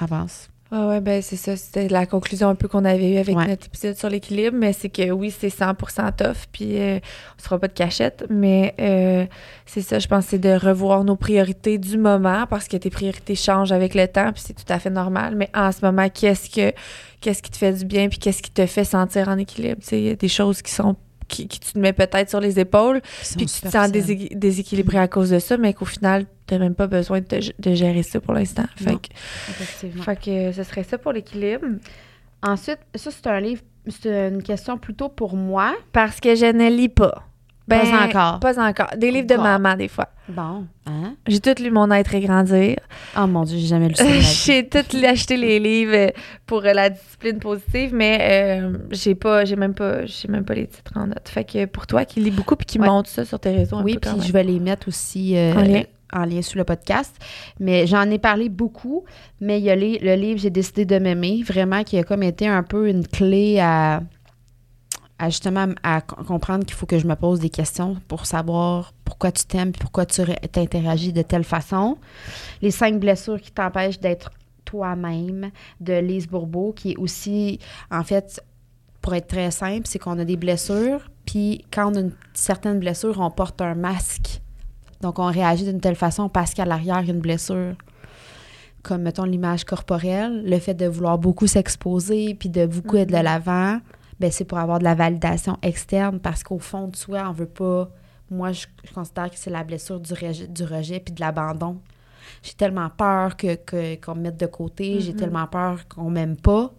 [0.00, 0.48] Avance.
[0.72, 1.54] Ouais, ouais, ben c'est ça.
[1.54, 3.46] C'était la conclusion un peu qu'on avait eue avec Ouais.
[3.46, 6.98] notre épisode sur l'équilibre, mais c'est que oui, c'est 100% tough, puis euh,
[7.36, 9.26] on se fera pas de cachette, mais euh,
[9.66, 13.34] c'est ça, je pense, c'est de revoir nos priorités du moment, parce que tes priorités
[13.34, 16.48] changent avec le temps, puis c'est tout à fait normal, mais en ce moment, qu'est-ce
[16.48, 16.72] que
[17.20, 19.80] qu'est-ce qui te fait du bien, puis qu'est-ce qui te fait sentir en équilibre?
[19.82, 20.96] Tu sais, il y a des choses qui sont
[21.32, 23.00] qui, qui tu te mets peut-être sur les épaules,
[23.36, 26.60] puis tu te sens déséqui- déséquilibré à cause de ça, mais qu'au final, tu n'as
[26.60, 28.64] même pas besoin de, gérer ça pour l'instant.
[28.76, 29.08] Fait que,
[29.48, 30.02] Effectivement.
[30.04, 31.64] fait que ce serait ça pour l'équilibre.
[32.42, 35.74] Ensuite, ça, c'est un livre, c'est une question plutôt pour moi.
[35.92, 37.26] Parce que je ne lis pas.
[37.80, 38.40] Ben, Pas encore.
[38.40, 38.88] Pas encore.
[38.96, 40.08] Des livres de maman, des fois.
[40.28, 41.14] Bon, hein?
[41.26, 42.76] J'ai tout lu Mon être et grandir.
[43.18, 44.04] Oh mon Dieu, j'ai jamais lu ça.
[44.20, 46.12] j'ai tout lu- acheté les livres
[46.46, 48.18] pour euh, la discipline positive, mais
[48.62, 51.28] euh, j'ai pas, j'ai même pas, j'ai même pas les titres en note.
[51.28, 52.86] Fait que pour toi qui lis beaucoup puis qui Ouais.
[52.86, 55.62] monte ça sur tes réseaux, un Oui, puis je vais les mettre aussi euh, En
[55.62, 55.82] lien.
[56.12, 57.14] en lien sous le podcast.
[57.60, 59.04] Mais j'en ai parlé beaucoup,
[59.40, 62.22] mais il y a les- le livre J'ai décidé de m'aimer, vraiment, qui a comme
[62.22, 64.00] été un peu une clé à,
[65.22, 68.92] à justement à co- comprendre qu'il faut que je me pose des questions pour savoir
[69.04, 70.20] pourquoi tu t'aimes, pourquoi tu
[70.50, 71.96] t'interagis de telle façon.
[72.60, 74.32] Les cinq blessures qui t'empêchent d'être
[74.64, 77.60] toi-même de Lise Bourbeau, qui est aussi,
[77.90, 78.42] en fait,
[79.00, 82.80] pour être très simple, c'est qu'on a des blessures, puis quand on a une certaine
[82.80, 84.40] blessure, on porte un masque.
[85.02, 87.74] Donc, on réagit d'une telle façon parce qu'à l'arrière, il y a une blessure.
[88.82, 93.16] Comme, mettons, l'image corporelle, le fait de vouloir beaucoup s'exposer, puis de beaucoup être de
[93.16, 93.80] l'avant, ben,
[94.30, 97.90] c'est pour avoir de la validation externe parce qu'au fond de soi, on veut pas.
[98.30, 101.80] Moi, je, je considère que c'est la blessure du rejet, du rejet puis de l'abandon.
[102.42, 105.18] J'ai tellement peur que, que- qu'on me mette de côté, j'ai Mhm.
[105.18, 106.72] tellement peur qu'on m'aime pas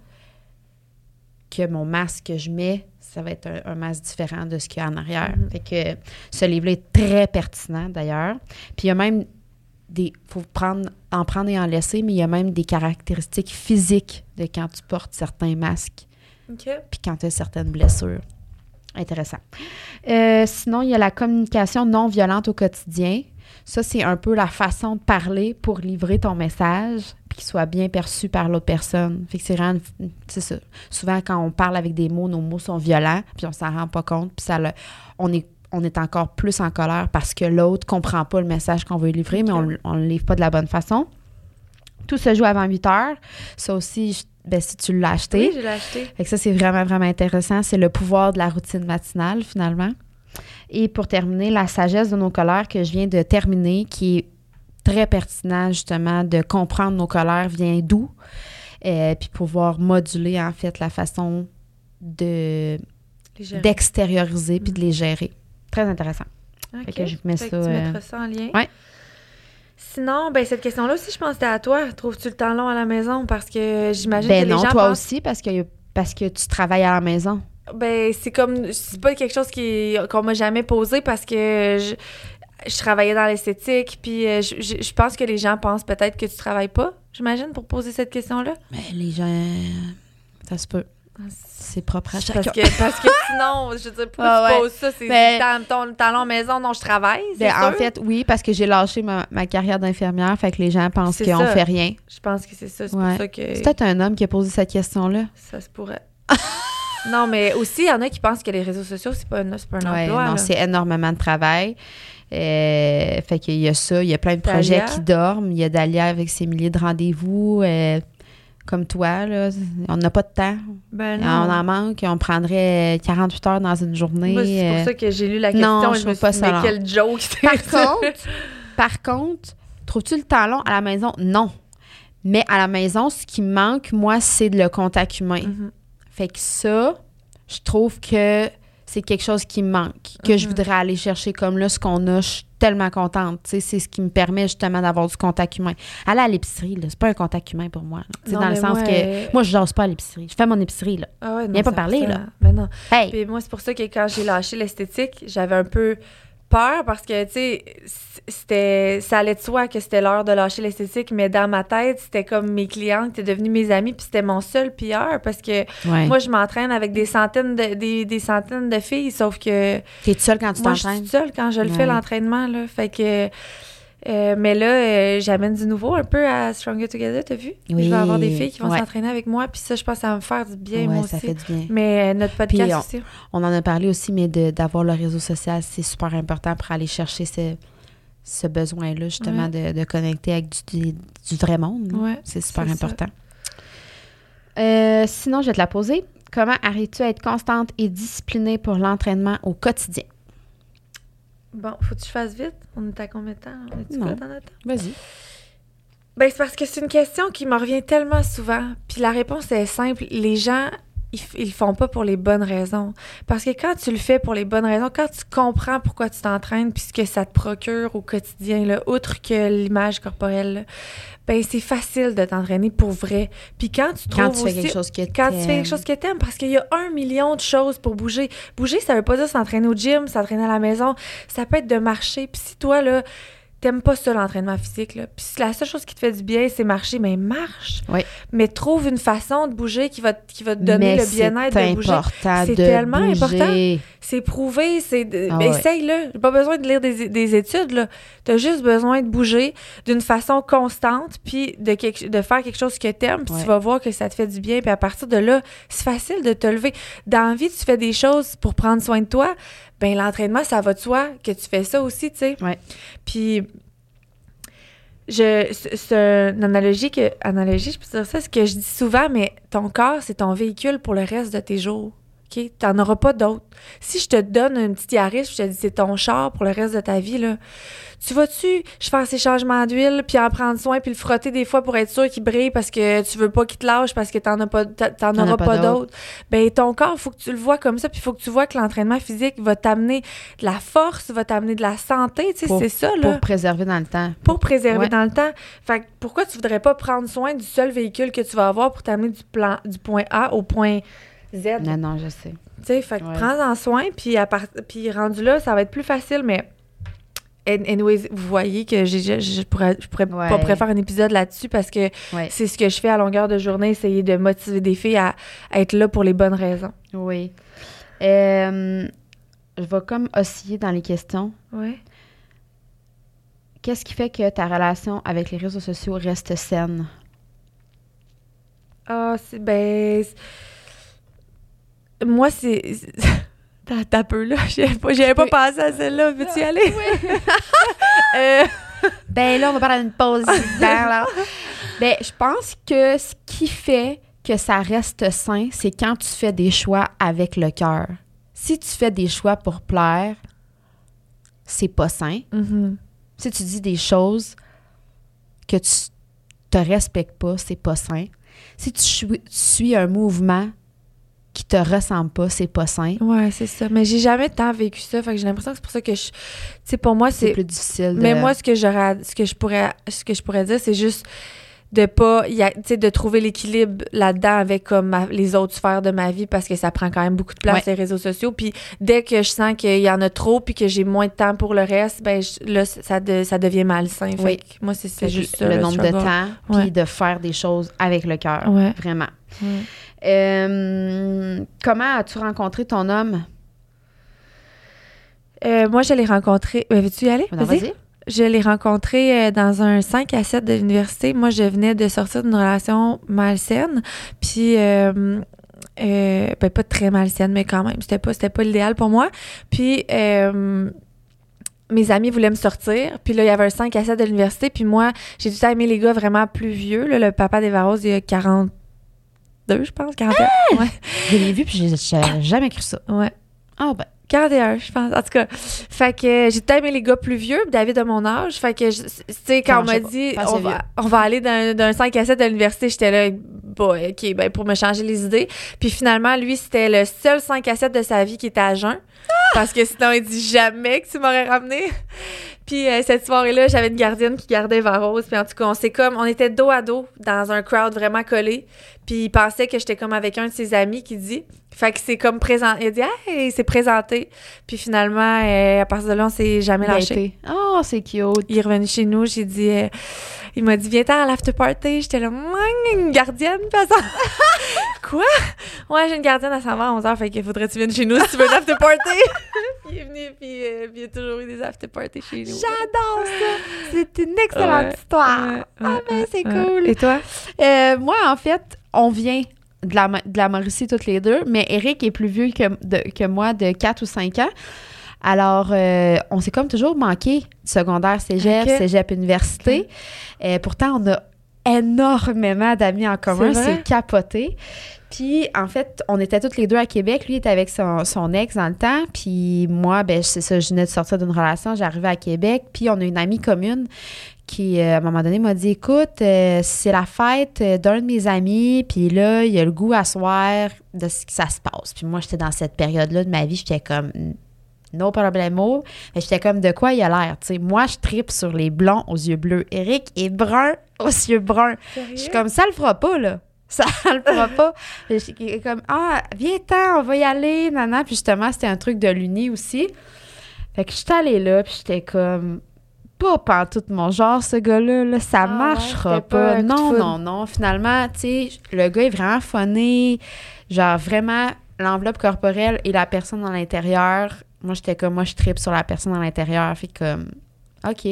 [1.49, 4.67] que mon masque que je mets, ça va être un, un masque différent de ce
[4.67, 5.35] qu'il y a en arrière.
[5.37, 5.49] Mhm.
[5.51, 5.99] Fait que
[6.31, 8.37] ce livre-là est très pertinent d'ailleurs.
[8.75, 9.25] Puis il y a même
[9.89, 10.11] des.
[10.27, 14.25] faut prendre, en prendre et en laisser, mais il y a même des caractéristiques physiques
[14.37, 16.07] de quand tu portes certains masques
[16.53, 16.69] OK.
[16.91, 18.21] puis quand tu as certaines blessures.
[18.95, 19.37] Intéressant.
[20.07, 23.21] Euh, sinon, il y a la communication non violente au quotidien.
[23.65, 27.65] Ça, c'est un peu la façon de parler pour livrer ton message puis qu'il soit
[27.65, 29.25] bien perçu par l'autre personne.
[29.29, 29.79] Fait que c'est vraiment...
[30.27, 30.55] C'est ça.
[30.91, 33.87] Souvent, quand on parle avec des mots, nos mots sont violents puis on s'en rend
[33.87, 34.71] pas compte puis ça le-
[35.17, 38.85] on est on est encore plus en colère parce que l'autre comprend pas le message
[38.85, 41.07] qu'on veut livrer, mais on, on le livre pas de la bonne façon.
[42.05, 43.15] Tout se joue avant 8 heures.
[43.57, 46.05] Ça aussi, je- ben, si tu l'as acheté, Oui, je l'ai acheté.
[46.17, 47.63] fait que ça, c'est vraiment, vraiment intéressant.
[47.63, 49.89] C'est le pouvoir de la routine matinale, finalement.
[50.69, 54.25] Et pour terminer, la sagesse de nos colères que je viens de terminer, qui est
[54.83, 58.09] très pertinent, justement, de comprendre nos colères vient d'où.
[58.85, 61.47] Euh, puis pouvoir moduler, en fait, la façon
[62.01, 62.77] de
[63.61, 64.75] d'extérioriser puis Mm.
[64.75, 65.31] de les gérer.
[65.71, 66.25] Très intéressant.
[66.73, 66.85] Ok.
[66.85, 68.49] Fait que je mets Fait ça, que tu euh, ça en lien.
[68.53, 68.69] ouais.
[69.93, 71.91] Sinon, ben cette question-là aussi, je pense que c'était à toi.
[71.93, 73.25] Trouves-tu le temps long à la maison?
[73.25, 74.91] Parce que j'imagine Ben que les non, gens toi pensent...
[75.05, 77.41] aussi, parce que, parce que tu travailles à la maison.
[77.75, 78.71] Ben, c'est comme...
[78.73, 81.95] C'est pas quelque chose qui qu'on m'a jamais posé parce que je,
[82.69, 86.17] je travaillais dans l'esthétique, puis euh, je, je- je pense que les gens pensent peut-être
[86.17, 88.53] que tu travailles pas, j'imagine, pour poser cette question-là.
[88.71, 89.43] Mais les gens,
[90.49, 90.83] ça se peut.
[91.59, 92.41] C'est propre à chacun.
[92.41, 94.59] Parce que, parce que sinon, je veux dire, pourquoi Ah tu ouais.
[94.61, 94.89] poses ça?
[94.97, 98.51] C'est Ben- dans ton talon maison, non, je travaille, Ben, en fait, oui, parce que
[98.51, 101.93] j'ai lâché ma, ma carrière d'infirmière, fait que les gens pensent qu'on fait rien.
[102.09, 103.09] Je pense que c'est ça, c'est Ouais.
[103.09, 105.25] pour ça que C'est peut-être un homme qui a posé cette question-là.
[105.35, 106.01] ça se pourrait.
[107.11, 109.39] non, mais aussi, il y en a qui pensent que les réseaux sociaux, c'est pas
[109.39, 110.25] un, pas un Ouais, emploi.
[110.25, 111.75] non, c'est énormément de travail.
[112.31, 115.51] Euh, fait qu'il y a ça, il y a plein de projets qui dorment.
[115.51, 117.61] Il y a Dalia avec ses milliers de rendez-vous.
[117.63, 117.99] euh,
[118.65, 119.49] comme toi, là,
[119.89, 120.55] on n'a pas de temps.
[120.91, 121.51] Ben On non.
[121.53, 121.99] en manque.
[122.03, 124.33] On prendrait 48 heures dans une journée.
[124.33, 124.83] Moi, c'est pour euh.
[124.85, 126.37] ça que j'ai lu la question non, et je je me trouve suis pas dit,
[126.39, 127.85] ça mais quel joke c'est Par ça?
[127.85, 128.27] contre,
[128.77, 129.49] par contre,
[129.85, 131.11] trouves-tu le temps long à la maison?
[131.17, 131.51] Non.
[132.23, 135.41] Mais à la maison, ce qui me manque, moi, c'est le contact humain.
[135.45, 135.71] Mhm.
[136.09, 136.95] Fait que ça,
[137.47, 138.47] je trouve que
[138.93, 140.53] c'est quelque chose qui me manque, que je Mhm.
[140.55, 142.21] voudrais aller chercher comme là, ce qu'on a.
[142.21, 143.39] Je suis tellement contente.
[143.43, 145.73] C'est ce qui me permet justement d'avoir du contact humain.
[146.05, 148.03] Aller à l'épicerie, là, c'est pas un contact humain pour moi.
[148.27, 150.27] Non, dans le mais sens moi, que euh, moi, je jase pas à l'épicerie.
[150.29, 151.07] Je fais mon épicerie, là.
[151.21, 152.21] Ah ouais, non, Viens pas parler, là.
[152.39, 152.67] Ben non.
[152.91, 153.09] Hey!
[153.09, 155.97] Puis moi, c'est pour ça que quand j'ai lâché l'esthétique, j'avais un peu
[156.53, 157.65] peur parce que, tu sais,
[158.27, 161.99] c'était, ça allait de soi que c'était l'heure de lâcher l'esthétique, mais dans ma tête,
[161.99, 165.41] c'était comme mes clientes qui étaient devenues mes amies, puis c'était mon seul pire parce
[165.41, 166.05] que Ouais.
[166.07, 170.13] moi, je m'entraîne avec des centaines de, des, des centaines de filles, sauf que T'es
[170.17, 171.05] seule quand tu moi, je suis t'entraînes?
[171.07, 172.65] seule quand je le fais, l'entraînement, là.
[172.73, 173.29] Fait que...
[174.07, 177.53] euh, mais là, euh, j'amène du nouveau un peu à Stronger Together, t'as vu?
[177.69, 177.83] Oui.
[177.85, 178.79] Je vais avoir des filles qui vont Ouais.
[178.79, 180.87] s'entraîner avec moi, puis ça, je pense que ça va me faire du bien, ouais,
[180.87, 181.27] moi ça aussi.
[181.27, 181.65] fait du bien.
[181.69, 183.01] Mais euh, notre podcast on- aussi.
[183.33, 186.87] On en a parlé aussi, mais d'avoir le réseau social, c'est super important pour aller
[186.87, 187.55] chercher ce,
[188.23, 190.91] ce besoin-là, justement, de, de connecter avec du, du,
[191.29, 191.91] du vrai monde.
[191.93, 193.07] Ouais, c'est super important.
[194.59, 196.05] Euh, sinon, je vais te la poser.
[196.31, 200.03] Comment arrives-tu à être constante et disciplinée pour l'entraînement au quotidien?
[201.53, 202.55] Bon, faut que je fasse vite.
[202.75, 203.51] On est à combien de temps?
[203.89, 204.51] Dans notre?
[204.65, 204.93] Vas-y.
[206.15, 208.73] Ben, c'est parce que c'est une question qui me revient tellement souvent.
[208.87, 210.05] Puis la réponse est simple.
[210.11, 210.69] Les gens,
[211.11, 212.93] ils, ils le font pas pour les bonnes raisons.
[213.25, 216.21] Parce que quand tu le fais pour les bonnes raisons, quand tu comprends pourquoi tu
[216.21, 220.61] t'entraînes puis ce que ça te procure au quotidien, là, outre que l'image corporelle, là,
[221.27, 223.29] ben c'est facile de t'entraîner pour vrai.
[223.57, 225.83] Puis quand tu trouves Quand tu fais quelque chose que quand tu fais quelque chose
[225.83, 228.29] que t'aimes, parce qu'il y a un million de choses pour bouger.
[228.57, 230.95] Bouger, ça veut pas dire s'entraîner au gym, s'entraîner à la maison.
[231.27, 232.27] Ça peut être de marcher.
[232.27, 233.03] Puis si toi, là,
[233.63, 236.21] t'aimes pas ça, l'entraînement physique, là, puis si la seule chose qui te fait du
[236.21, 237.81] bien, c'est marcher, mais marche.
[237.89, 238.01] Oui.
[238.33, 241.05] Mais trouve une façon de bouger qui va, te- qui va te donner Mais le
[241.09, 241.91] bien-être de bouger.
[241.91, 243.23] important C'est tellement bouger.
[243.23, 243.81] important.
[244.01, 245.07] C'est prouvé, c'est...
[245.31, 245.47] Ah ben, ouais.
[245.57, 246.11] Essaye-le.
[246.13, 247.87] J'ai pas besoin de lire des, des études, là.
[248.25, 249.53] T'as juste besoin de bouger
[249.85, 253.41] d'une façon constante, puis de, quelque- de faire quelque chose que t'aimes, puis Ouais.
[253.41, 255.83] tu vas voir que ça te fait du bien, puis à partir de là, c'est
[255.83, 256.73] facile de te lever.
[257.07, 259.35] Dans la vie, tu fais des choses pour prendre soin de toi,
[259.79, 262.37] ben l'entraînement, ça va de soi que tu fais ça aussi, tu sais.
[262.41, 262.57] Ouais.
[263.05, 263.43] Puis...
[265.09, 268.61] Je, c'est- c'est une analogie que analogie, je peux dire ça, ce que je dis
[268.63, 271.91] souvent, mais ton corps, c'est ton véhicule pour le reste de tes jours.
[272.35, 272.51] OK?
[272.59, 273.43] T'en auras pas d'autres.
[273.79, 276.51] Si je te donne une petite Yaris, je te dis c'est ton char pour le
[276.51, 277.37] reste de ta vie, là.
[278.05, 281.45] Tu vas-tu je faire ces changements d'huile, puis en prendre soin, puis le frotter des
[281.45, 284.11] fois pour être sûr qu'il brille parce que tu veux pas qu'il te lâche parce
[284.11, 285.93] que t'en as pas, t'en t'en T'en as auras pas pas d'autres.
[286.29, 288.45] Ben ton corps, faut que tu le vois comme ça, puis faut que tu vois
[288.45, 290.01] que l'entraînement physique va t'amener
[290.39, 293.63] de la force, va t'amener de la santé, tu sais, c'est ça, là Pour préserver
[293.63, 294.11] dans le temps.
[294.25, 294.89] pour préserver Ouais.
[294.89, 295.31] dans le temps.
[295.65, 298.71] Fait que pourquoi tu voudrais pas prendre soin du seul véhicule que tu vas avoir
[298.73, 300.79] pour t'amener du, plan, du point A au point
[301.33, 301.61] Z?
[301.63, 302.29] Non, non, je sais.
[302.31, 303.13] Tu sais, fait que Ouais.
[303.13, 306.49] prends-en soin, puis, à part- puis rendu là, ça va être plus facile, mais...
[307.49, 310.29] an- Anyways, vous voyez que j'ai- je, je pourrais, je pourrais Ouais.
[310.29, 312.27] pas préférer un épisode là-dessus parce que Ouais.
[312.29, 315.15] c'est ce que je fais à longueur de journée, essayer de motiver des filles à,
[315.51, 316.71] à être là pour les bonnes raisons.
[316.93, 317.33] Oui.
[318.01, 318.87] Euh,
[319.57, 321.31] je vais comme osciller dans les questions.
[321.51, 321.77] Ouais.
[323.61, 326.85] Qu'est-ce qui fait que ta relation avec les réseaux sociaux reste saine?
[328.87, 329.39] Ah, c'est...
[329.39, 330.03] Ben...
[332.05, 332.61] Moi, c'est...
[333.89, 334.35] T'as peu, là.
[334.49, 336.11] J'avais pas, j'avais pas peux- pensé à celle-là.
[336.11, 336.73] Veux-tu y aller?
[338.15, 338.43] Euh,
[339.09, 340.25] Ben là, on va parler d'une pause
[340.59, 341.05] là.
[341.79, 346.31] Ben, je pense que ce qui fait que ça reste sain, c'est quand tu fais
[346.33, 347.87] des choix avec le cœur.
[348.33, 350.15] Si tu fais des choix pour plaire,
[351.45, 352.19] c'est pas sain.
[352.31, 352.77] mhm.
[353.17, 354.35] Si tu dis des choses
[355.47, 355.71] que tu
[356.49, 358.05] te respectes pas, c'est pas sain.
[358.57, 358.81] Si tu
[359.29, 360.49] suis un mouvement
[361.33, 362.95] qui te ressemble pas, c'est pas sain.
[363.01, 363.67] Ouais, c'est ça.
[363.71, 365.01] Mais j'ai jamais tant vécu ça.
[365.01, 366.07] Fait que j'ai l'impression que c'est pour ça que je.
[366.07, 366.11] Tu
[366.63, 367.95] sais, pour moi, C'est plus difficile.
[367.95, 368.01] De...
[368.01, 368.97] Mais moi, ce que j'aurais.
[369.03, 369.71] Ce que je pourrais.
[369.89, 371.05] Ce que je pourrais dire, c'est juste
[371.71, 372.27] de pas.
[372.27, 375.89] y a- Tu sais, de trouver l'équilibre là-dedans avec comme ma- les autres sphères de
[375.89, 377.63] ma vie parce que ça prend quand même beaucoup de place, Ouais.
[377.65, 378.31] les réseaux sociaux.
[378.31, 381.13] Puis dès que je sens qu'il y en a trop puis que j'ai moins de
[381.13, 384.11] temps pour le reste, ben je- là, ça, de- ça devient malsain.
[384.11, 384.37] Fait Oui.
[384.37, 385.47] que moi, c'est juste ça.
[385.49, 386.69] le nombre de temps, puis Ouais.
[386.69, 388.43] de faire des choses avec le cœur.
[388.49, 388.71] Ouais.
[388.77, 389.07] Vraiment.
[390.05, 393.23] Euh, comment as-tu rencontré ton homme?
[395.45, 396.67] Euh, moi, je l'ai rencontré.
[396.71, 397.27] Euh, Veux-tu y aller?
[397.31, 397.73] Vas-y.
[398.07, 401.13] Je l'ai rencontré dans un 5 à 7 de l'université.
[401.13, 403.81] Moi, je venais de sortir d'une relation malsaine.
[404.19, 405.21] Puis, euh,
[405.77, 409.09] ben, pas très malsaine, mais quand même, c'était pas, pas l'idéal pour moi.
[409.49, 409.85] Puis,
[411.73, 412.99] mes amis voulaient me sortir.
[413.03, 414.49] Puis là, il y avait un 5 à 7 de l'université.
[414.49, 416.87] Puis moi, j'ai tout temps aimé les gars vraiment plus vieux.
[416.87, 416.99] là.
[416.99, 418.51] le papa des Varos, il a 42,
[419.49, 420.57] je pense, 41.
[420.57, 420.67] Ouais.
[421.11, 422.79] Je l'ai vu, puis j'ai jamais cru ça.
[422.89, 423.11] ouais.
[423.57, 423.85] Ah, ben.
[424.09, 424.93] 41, je pense.
[424.93, 428.05] En tout cas, fait que j'ai tout aimé les gars plus vieux, David de mon
[428.05, 428.35] âge.
[428.35, 428.89] Fait que, tu
[429.25, 432.21] sais, quand on m'a dit, on va, on va aller d'un d'un 5 à 7
[432.21, 433.15] à l'université, j'étais là,
[433.57, 435.27] OK, ben pour me changer les idées.
[435.59, 438.53] Puis finalement, lui, c'était le seul 5 à 7 de sa vie qui était à
[438.53, 438.77] jeun.
[439.33, 441.69] Parce que sinon, il dit jamais que tu m'aurais ramené.
[442.45, 445.01] Puis euh, cette soirée-là, j'avais une gardienne qui gardait Varos.
[445.01, 447.73] Puis en tout cas, on s'est comme, on était dos à dos dans un crowd
[447.73, 448.45] vraiment collé.
[448.85, 451.23] Puis il pensait que j'étais comme avec un de ses amis qui dit.
[451.51, 452.55] Fait que c'est comme présent.
[452.59, 454.09] Il a dit, hey, il s'est présenté.
[454.47, 457.15] Puis finalement, euh, à partir de là, on s'est jamais lâché.
[457.29, 458.25] Oh, c'est cute.
[458.27, 459.67] Il est revenu chez nous, j'ai dit, euh,
[460.35, 461.81] il m'a dit, viens-t'en à l'after party.
[461.81, 462.09] J'étais là,
[462.73, 463.39] une gardienne,
[464.89, 465.03] Quoi?
[465.69, 467.71] Ouais, j'ai une gardienne, elle s'en va à 11h, fait qu'il faudrait que tu viennes
[467.71, 468.79] chez nous si tu veux un after party?
[469.71, 471.67] il est venu, puis, euh, puis il y a toujours eu des after
[472.01, 472.25] chez nous.
[472.25, 473.71] J'adore ça.
[473.71, 474.73] C'est une excellente Ouais.
[474.73, 475.27] histoire.
[475.27, 476.67] Ouais, ah, ouais, ben, c'est cool.
[476.67, 476.99] Et toi?
[477.41, 478.41] Euh, moi, en fait,
[478.73, 479.21] on vient
[479.63, 482.89] de la, de la Mauricie toutes les deux, mais Eric est plus vieux que, de-
[482.91, 484.29] que moi de 4 ou 5 ans.
[485.03, 488.57] Alors, euh, on s'est comme toujours manqué secondaire, cégep, Ok.
[488.57, 489.67] cégep, université.
[490.23, 491.01] Euh, pourtant, on a
[491.45, 493.33] énormément d'amis en commun.
[493.33, 494.37] C'est capoté.
[494.89, 497.07] Puis, en fait, on était toutes les deux à Québec.
[497.07, 498.83] Lui était avec son, son ex dans le temps.
[498.93, 501.55] Puis, moi, ben, c'est ça, je venais de sortir d'une relation.
[501.55, 502.43] J'arrivais à Québec.
[502.53, 503.65] Puis, on a une amie commune
[504.27, 507.85] qui, euh, à un moment donné, m'a dit Écoute, euh, c'est la fête d'un de
[507.85, 508.63] mes amis.
[508.69, 511.73] Puis là, il a le goût à soir de ce que ça se passe.
[511.73, 513.35] Puis, moi, j'étais dans cette période-là de ma vie.
[513.35, 513.91] J'étais comme.
[514.73, 515.63] No problemo.
[515.95, 517.17] Mais j'étais comme de quoi il a l'air?
[517.19, 519.45] Tu sais, moi, je tripe sur les blonds aux yeux bleus.
[519.51, 521.55] Eric est brun aux yeux bruns.
[521.91, 523.19] Je suis comme ça le fera pas, là.
[523.53, 524.53] Ça le fera pas.
[524.89, 525.13] Je suis
[525.43, 527.83] comme Ah, viens-t'en, on va y aller, nana.
[527.83, 529.67] Puis justement, c'était un truc de l'Uni aussi.
[530.55, 532.41] Fait que j'étais allée là, puis j'étais comme
[532.97, 537.25] pas pantoute mon genre, ce gars-là, là, ça Ah marchera pas Non, non, non.
[537.27, 539.99] Finalement, tu sais, le gars est vraiment funny.
[540.49, 541.27] Genre, vraiment,
[541.59, 544.15] l'enveloppe corporelle et la personne dans l'intérieur.
[544.43, 546.55] Moi, j'étais comme, moi, je tripe sur la personne dans l'intérieur.
[546.57, 547.09] Fait comme,
[547.67, 547.87] OK.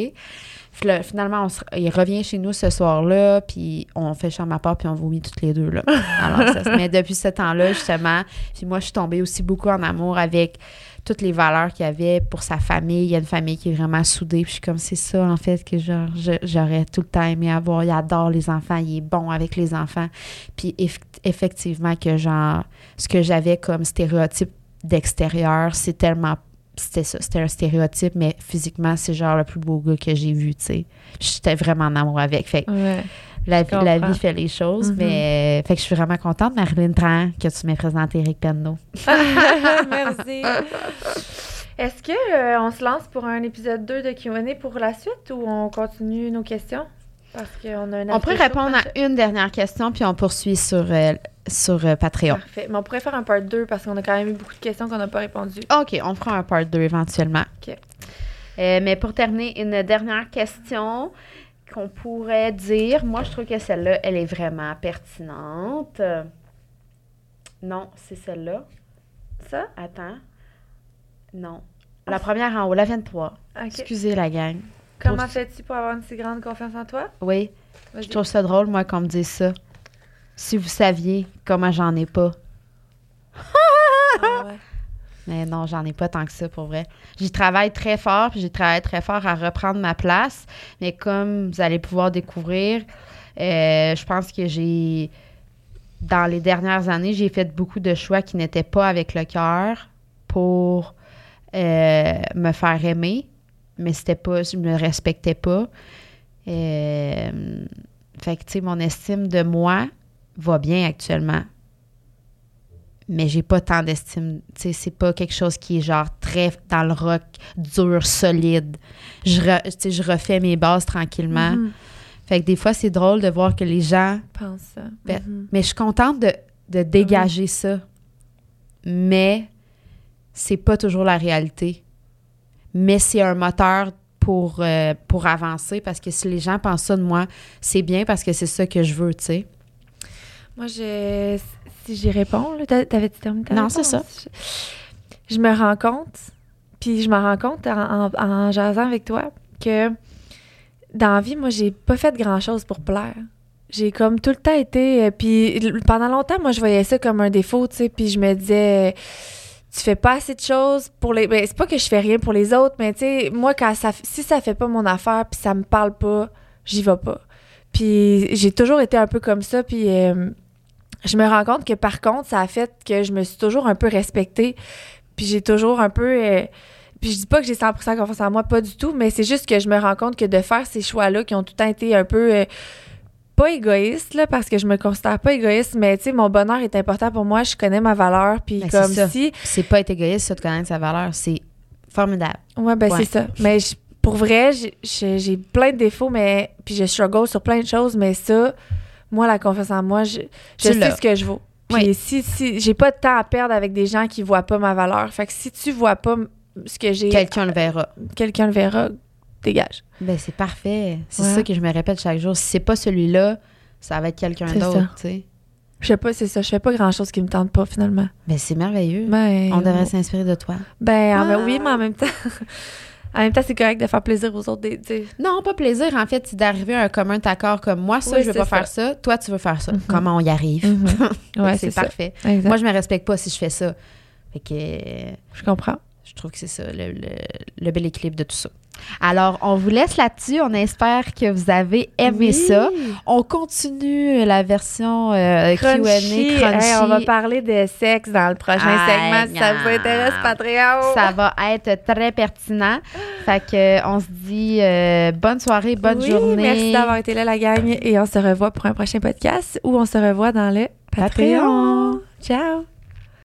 [0.74, 4.78] Finalement, on se- il revient chez nous ce soir-là, puis on fait chambre à part,
[4.78, 5.84] puis on vomit toutes les deux, là.
[6.22, 8.22] Alors, ça, se- mais depuis ce temps-là, justement,
[8.56, 10.58] puis moi, je suis tombée aussi beaucoup en amour avec
[11.04, 13.06] toutes les valeurs qu'il y avait pour sa famille.
[13.06, 15.24] Il y a une famille qui est vraiment soudée, puis je suis comme, c'est ça,
[15.26, 16.08] en fait, que genre,
[16.44, 17.84] j'aurais tout le temps aimé avoir.
[17.84, 20.08] Il adore les enfants, il est bon avec les enfants.
[20.56, 22.64] Puis eff- effectivement, que genre,
[22.98, 24.52] ce que j'avais comme stéréotype
[24.84, 26.36] d'extérieur, c'est tellement
[26.78, 30.32] c'était ça, c'était un stéréotype, mais physiquement, c'est genre le plus beau gars que j'ai
[30.34, 30.86] vu, tu sais.
[31.20, 32.48] J'étais vraiment en amour avec.
[32.48, 33.04] Fait que Ouais.
[33.46, 34.98] la, vie, la vie fait les choses, Mhm.
[34.98, 38.78] mais fait que je suis vraiment contente, Marilyn Tran, que tu m'aies présenté Eric Penneau.
[39.90, 40.44] Merci.
[41.78, 45.32] Est-ce que euh, on se lance pour un épisode 2 de Q&A pour la suite
[45.32, 46.86] ou on continue nos questions?
[47.34, 50.86] Parce qu'on a un On show répondre à une dernière question, puis on poursuit sur,
[50.90, 51.14] euh,
[51.48, 52.36] sur euh, Patreon.
[52.36, 52.68] Parfait.
[52.70, 54.60] Mais on pourrait faire un part 2 parce qu'on a quand même eu beaucoup de
[54.60, 55.62] questions qu'on n'a pas répondues.
[55.80, 57.44] OK, on fera un part 2 éventuellement.
[57.62, 57.76] OK.
[58.60, 61.12] Euh, mais pour terminer, une dernière question
[61.74, 63.06] qu'on pourrait dire.
[63.06, 66.02] Moi, je trouve que celle-là, elle est vraiment pertinente.
[67.64, 68.66] Non, c'est celle-là.
[69.50, 69.68] Ça?
[69.78, 70.18] Attends.
[71.34, 71.62] Non.
[72.08, 73.34] La première en haut, la 23.
[73.56, 73.66] OK.
[73.66, 74.58] Excusez la gang.
[75.02, 77.10] Comment fais-tu pour avoir une si grande confiance en toi?
[77.22, 77.50] Oui,
[78.00, 79.54] je trouve ça drôle, moi, qu'on me dise ça.
[80.36, 82.32] Si vous saviez comment j'en ai pas.
[84.22, 84.54] Ah ouais.
[85.28, 86.86] Mais non, j'en ai pas tant que ça pour vrai.
[87.20, 90.46] J'y travaille très fort, puis j'ai travaillé très fort à reprendre ma place.
[90.82, 92.82] Mais comme vous allez pouvoir découvrir,
[93.40, 95.12] euh, je pense que j'ai,
[96.02, 99.90] dans les dernières années, j'ai fait beaucoup de choix qui n'étaient pas avec le cœur
[100.28, 100.96] pour
[101.54, 103.28] euh, me faire aimer.
[103.78, 105.70] Mais c'était pas, je me respectais pas.
[106.48, 107.66] Euh,
[108.22, 109.88] fait que, tu sais, mon estime de moi
[110.38, 111.44] va bien actuellement.
[113.10, 114.40] mais j'ai pas tant d'estime.
[114.56, 117.24] Tu sais, c'est pas quelque chose qui est genre très dans le rock,
[117.58, 118.78] dur, solide.
[119.26, 121.52] Je, re- tu sais, je refais mes bases tranquillement.
[121.52, 121.72] Mhm.
[122.26, 124.22] Fait que des fois, c'est drôle de voir que les gens.
[124.40, 124.84] Pense ça.
[125.04, 125.48] Ben, Mhm.
[125.52, 126.32] Mais je suis contente de,
[126.70, 127.80] de dégager ça.
[128.86, 129.50] Mais
[130.34, 131.84] c'est pas toujours la réalité.
[132.74, 136.96] Mais c'est un moteur pour, euh, pour avancer parce que si les gens pensent ça
[136.96, 137.26] de moi,
[137.60, 139.48] c'est bien parce que c'est ça que je veux, tu sais.
[140.56, 141.40] Moi, je,
[141.86, 144.04] si j'y réponds, t'avais-tu terminé ta Non, c'est ça.
[145.28, 146.16] Je, je me rends compte,
[146.80, 149.90] puis je me rends compte en, en, en jasant avec toi que
[150.94, 153.16] dans la vie, moi, j'ai pas fait grand-chose pour plaire.
[153.70, 155.06] J'ai comme tout le temps été...
[155.06, 158.20] euh, Puis pendant longtemps, moi, je voyais ça comme un défaut, tu sais, puis je
[158.20, 158.94] me disais...
[159.74, 161.28] Tu fais pas assez de choses pour les...
[161.28, 163.74] Ben, c'est pas que je fais rien pour les autres, mais tu sais, moi, quand
[163.74, 166.30] ça, si ça fait pas mon affaire, puis ça me parle pas,
[166.66, 167.22] j'y vais pas.
[167.72, 170.30] Puis j'ai toujours été un peu comme ça, puis euh,
[171.06, 173.66] je me rends compte que par contre, ça a fait que je me suis toujours
[173.66, 174.58] un peu respectée,
[175.16, 176.22] puis j'ai toujours un peu...
[176.22, 176.44] euh,
[177.00, 179.24] puis je dis pas que j'ai 100% confiance en moi, pas du tout, mais c'est
[179.24, 181.64] juste que je me rends compte que de faire ces choix-là qui ont tout le
[181.64, 182.34] temps été un peu...
[182.36, 182.46] euh,
[183.42, 186.60] pas égoïste, là, parce que je me considère pas égoïste, mais tu sais, mon bonheur
[186.60, 189.32] est important pour moi, je connais ma valeur, puis Ben, comme si...
[189.44, 191.10] C'est pas être égoïste, ça, de connaître sa valeur.
[191.14, 191.40] C'est
[191.90, 192.38] formidable.
[192.58, 193.00] Ouais, ben Ouais.
[193.00, 193.28] c'est ça.
[193.40, 194.52] Mais je- pour vrai,
[194.84, 198.54] j'ai- plein de défauts, mais puis je struggle sur plein de choses, mais ça,
[199.12, 200.22] moi, la confiance en moi, je,
[200.60, 201.42] je sais ce que je vaux.
[201.68, 201.94] Puis Oui.
[201.94, 204.74] si, si j'ai pas de temps à perdre avec des gens qui voient pas ma
[204.74, 205.12] valeur.
[205.14, 206.16] Fait que si tu vois pas
[206.66, 207.90] ce que j'ai, Quelqu'un le verra.
[208.16, 208.90] quelqu'un le verra,
[209.44, 209.84] dégage.
[210.00, 211.00] Ben, c'est parfait.
[211.10, 211.36] C'est Ouais.
[211.36, 212.36] ça que je me répète chaque jour.
[212.36, 213.40] Si c'est pas celui-là,
[213.80, 214.90] ça va être quelqu'un C'est d'autre, ça.
[214.96, 215.24] tu sais.
[215.80, 216.42] Je sais pas, c'est ça.
[216.44, 218.08] Je fais pas grand chose qui me tente pas finalement.
[218.28, 219.06] Ben, c'est merveilleux.
[219.08, 220.56] Ben, On devrait s'inspirer de toi.
[220.80, 221.40] Ben, en- Ah.
[221.44, 222.06] oui, mais en même temps,
[223.16, 224.62] en même temps, c'est correct de faire plaisir aux autres.
[224.62, 225.08] des-.
[225.20, 225.88] Non, pas plaisir.
[225.96, 228.46] En fait, c'est d'arriver à un commun accord comme moi, ça, Oui, je veux pas
[228.46, 228.58] ça.
[228.58, 228.96] faire ça.
[228.96, 229.72] Toi, tu veux faire ça.
[229.72, 229.82] Mhm.
[229.88, 230.64] Comment on y arrive?
[231.38, 232.14] Ouais, c'est parfait.
[232.44, 233.74] Moi, je me respecte pas si je fais ça.
[234.34, 235.78] Fait que euh, je comprends.
[236.12, 237.08] Je trouve que c'est ça, le, le-
[237.62, 238.50] le bel équilibre de tout ça.
[239.00, 240.42] Alors, on vous laisse là-dessus.
[240.42, 242.34] On espère que vous avez aimé Oui.
[242.34, 242.70] ça.
[243.06, 245.78] On continue la version euh, Q&A.
[245.78, 249.34] Hey, on va parler de sexe dans le prochain Aïe, segment.
[249.34, 250.94] Si ça vous intéresse, Patreon.
[250.96, 252.80] Ça va être très pertinent.
[253.26, 256.42] Fait que on se dit euh, bonne soirée, bonne Oui, journée.
[256.42, 257.78] Merci d'avoir été là, la gang.
[257.84, 261.38] Et on se revoit pour un prochain podcast où on se revoit dans le Patreon.
[261.40, 262.00] Patreon.
[262.22, 262.66] Ciao.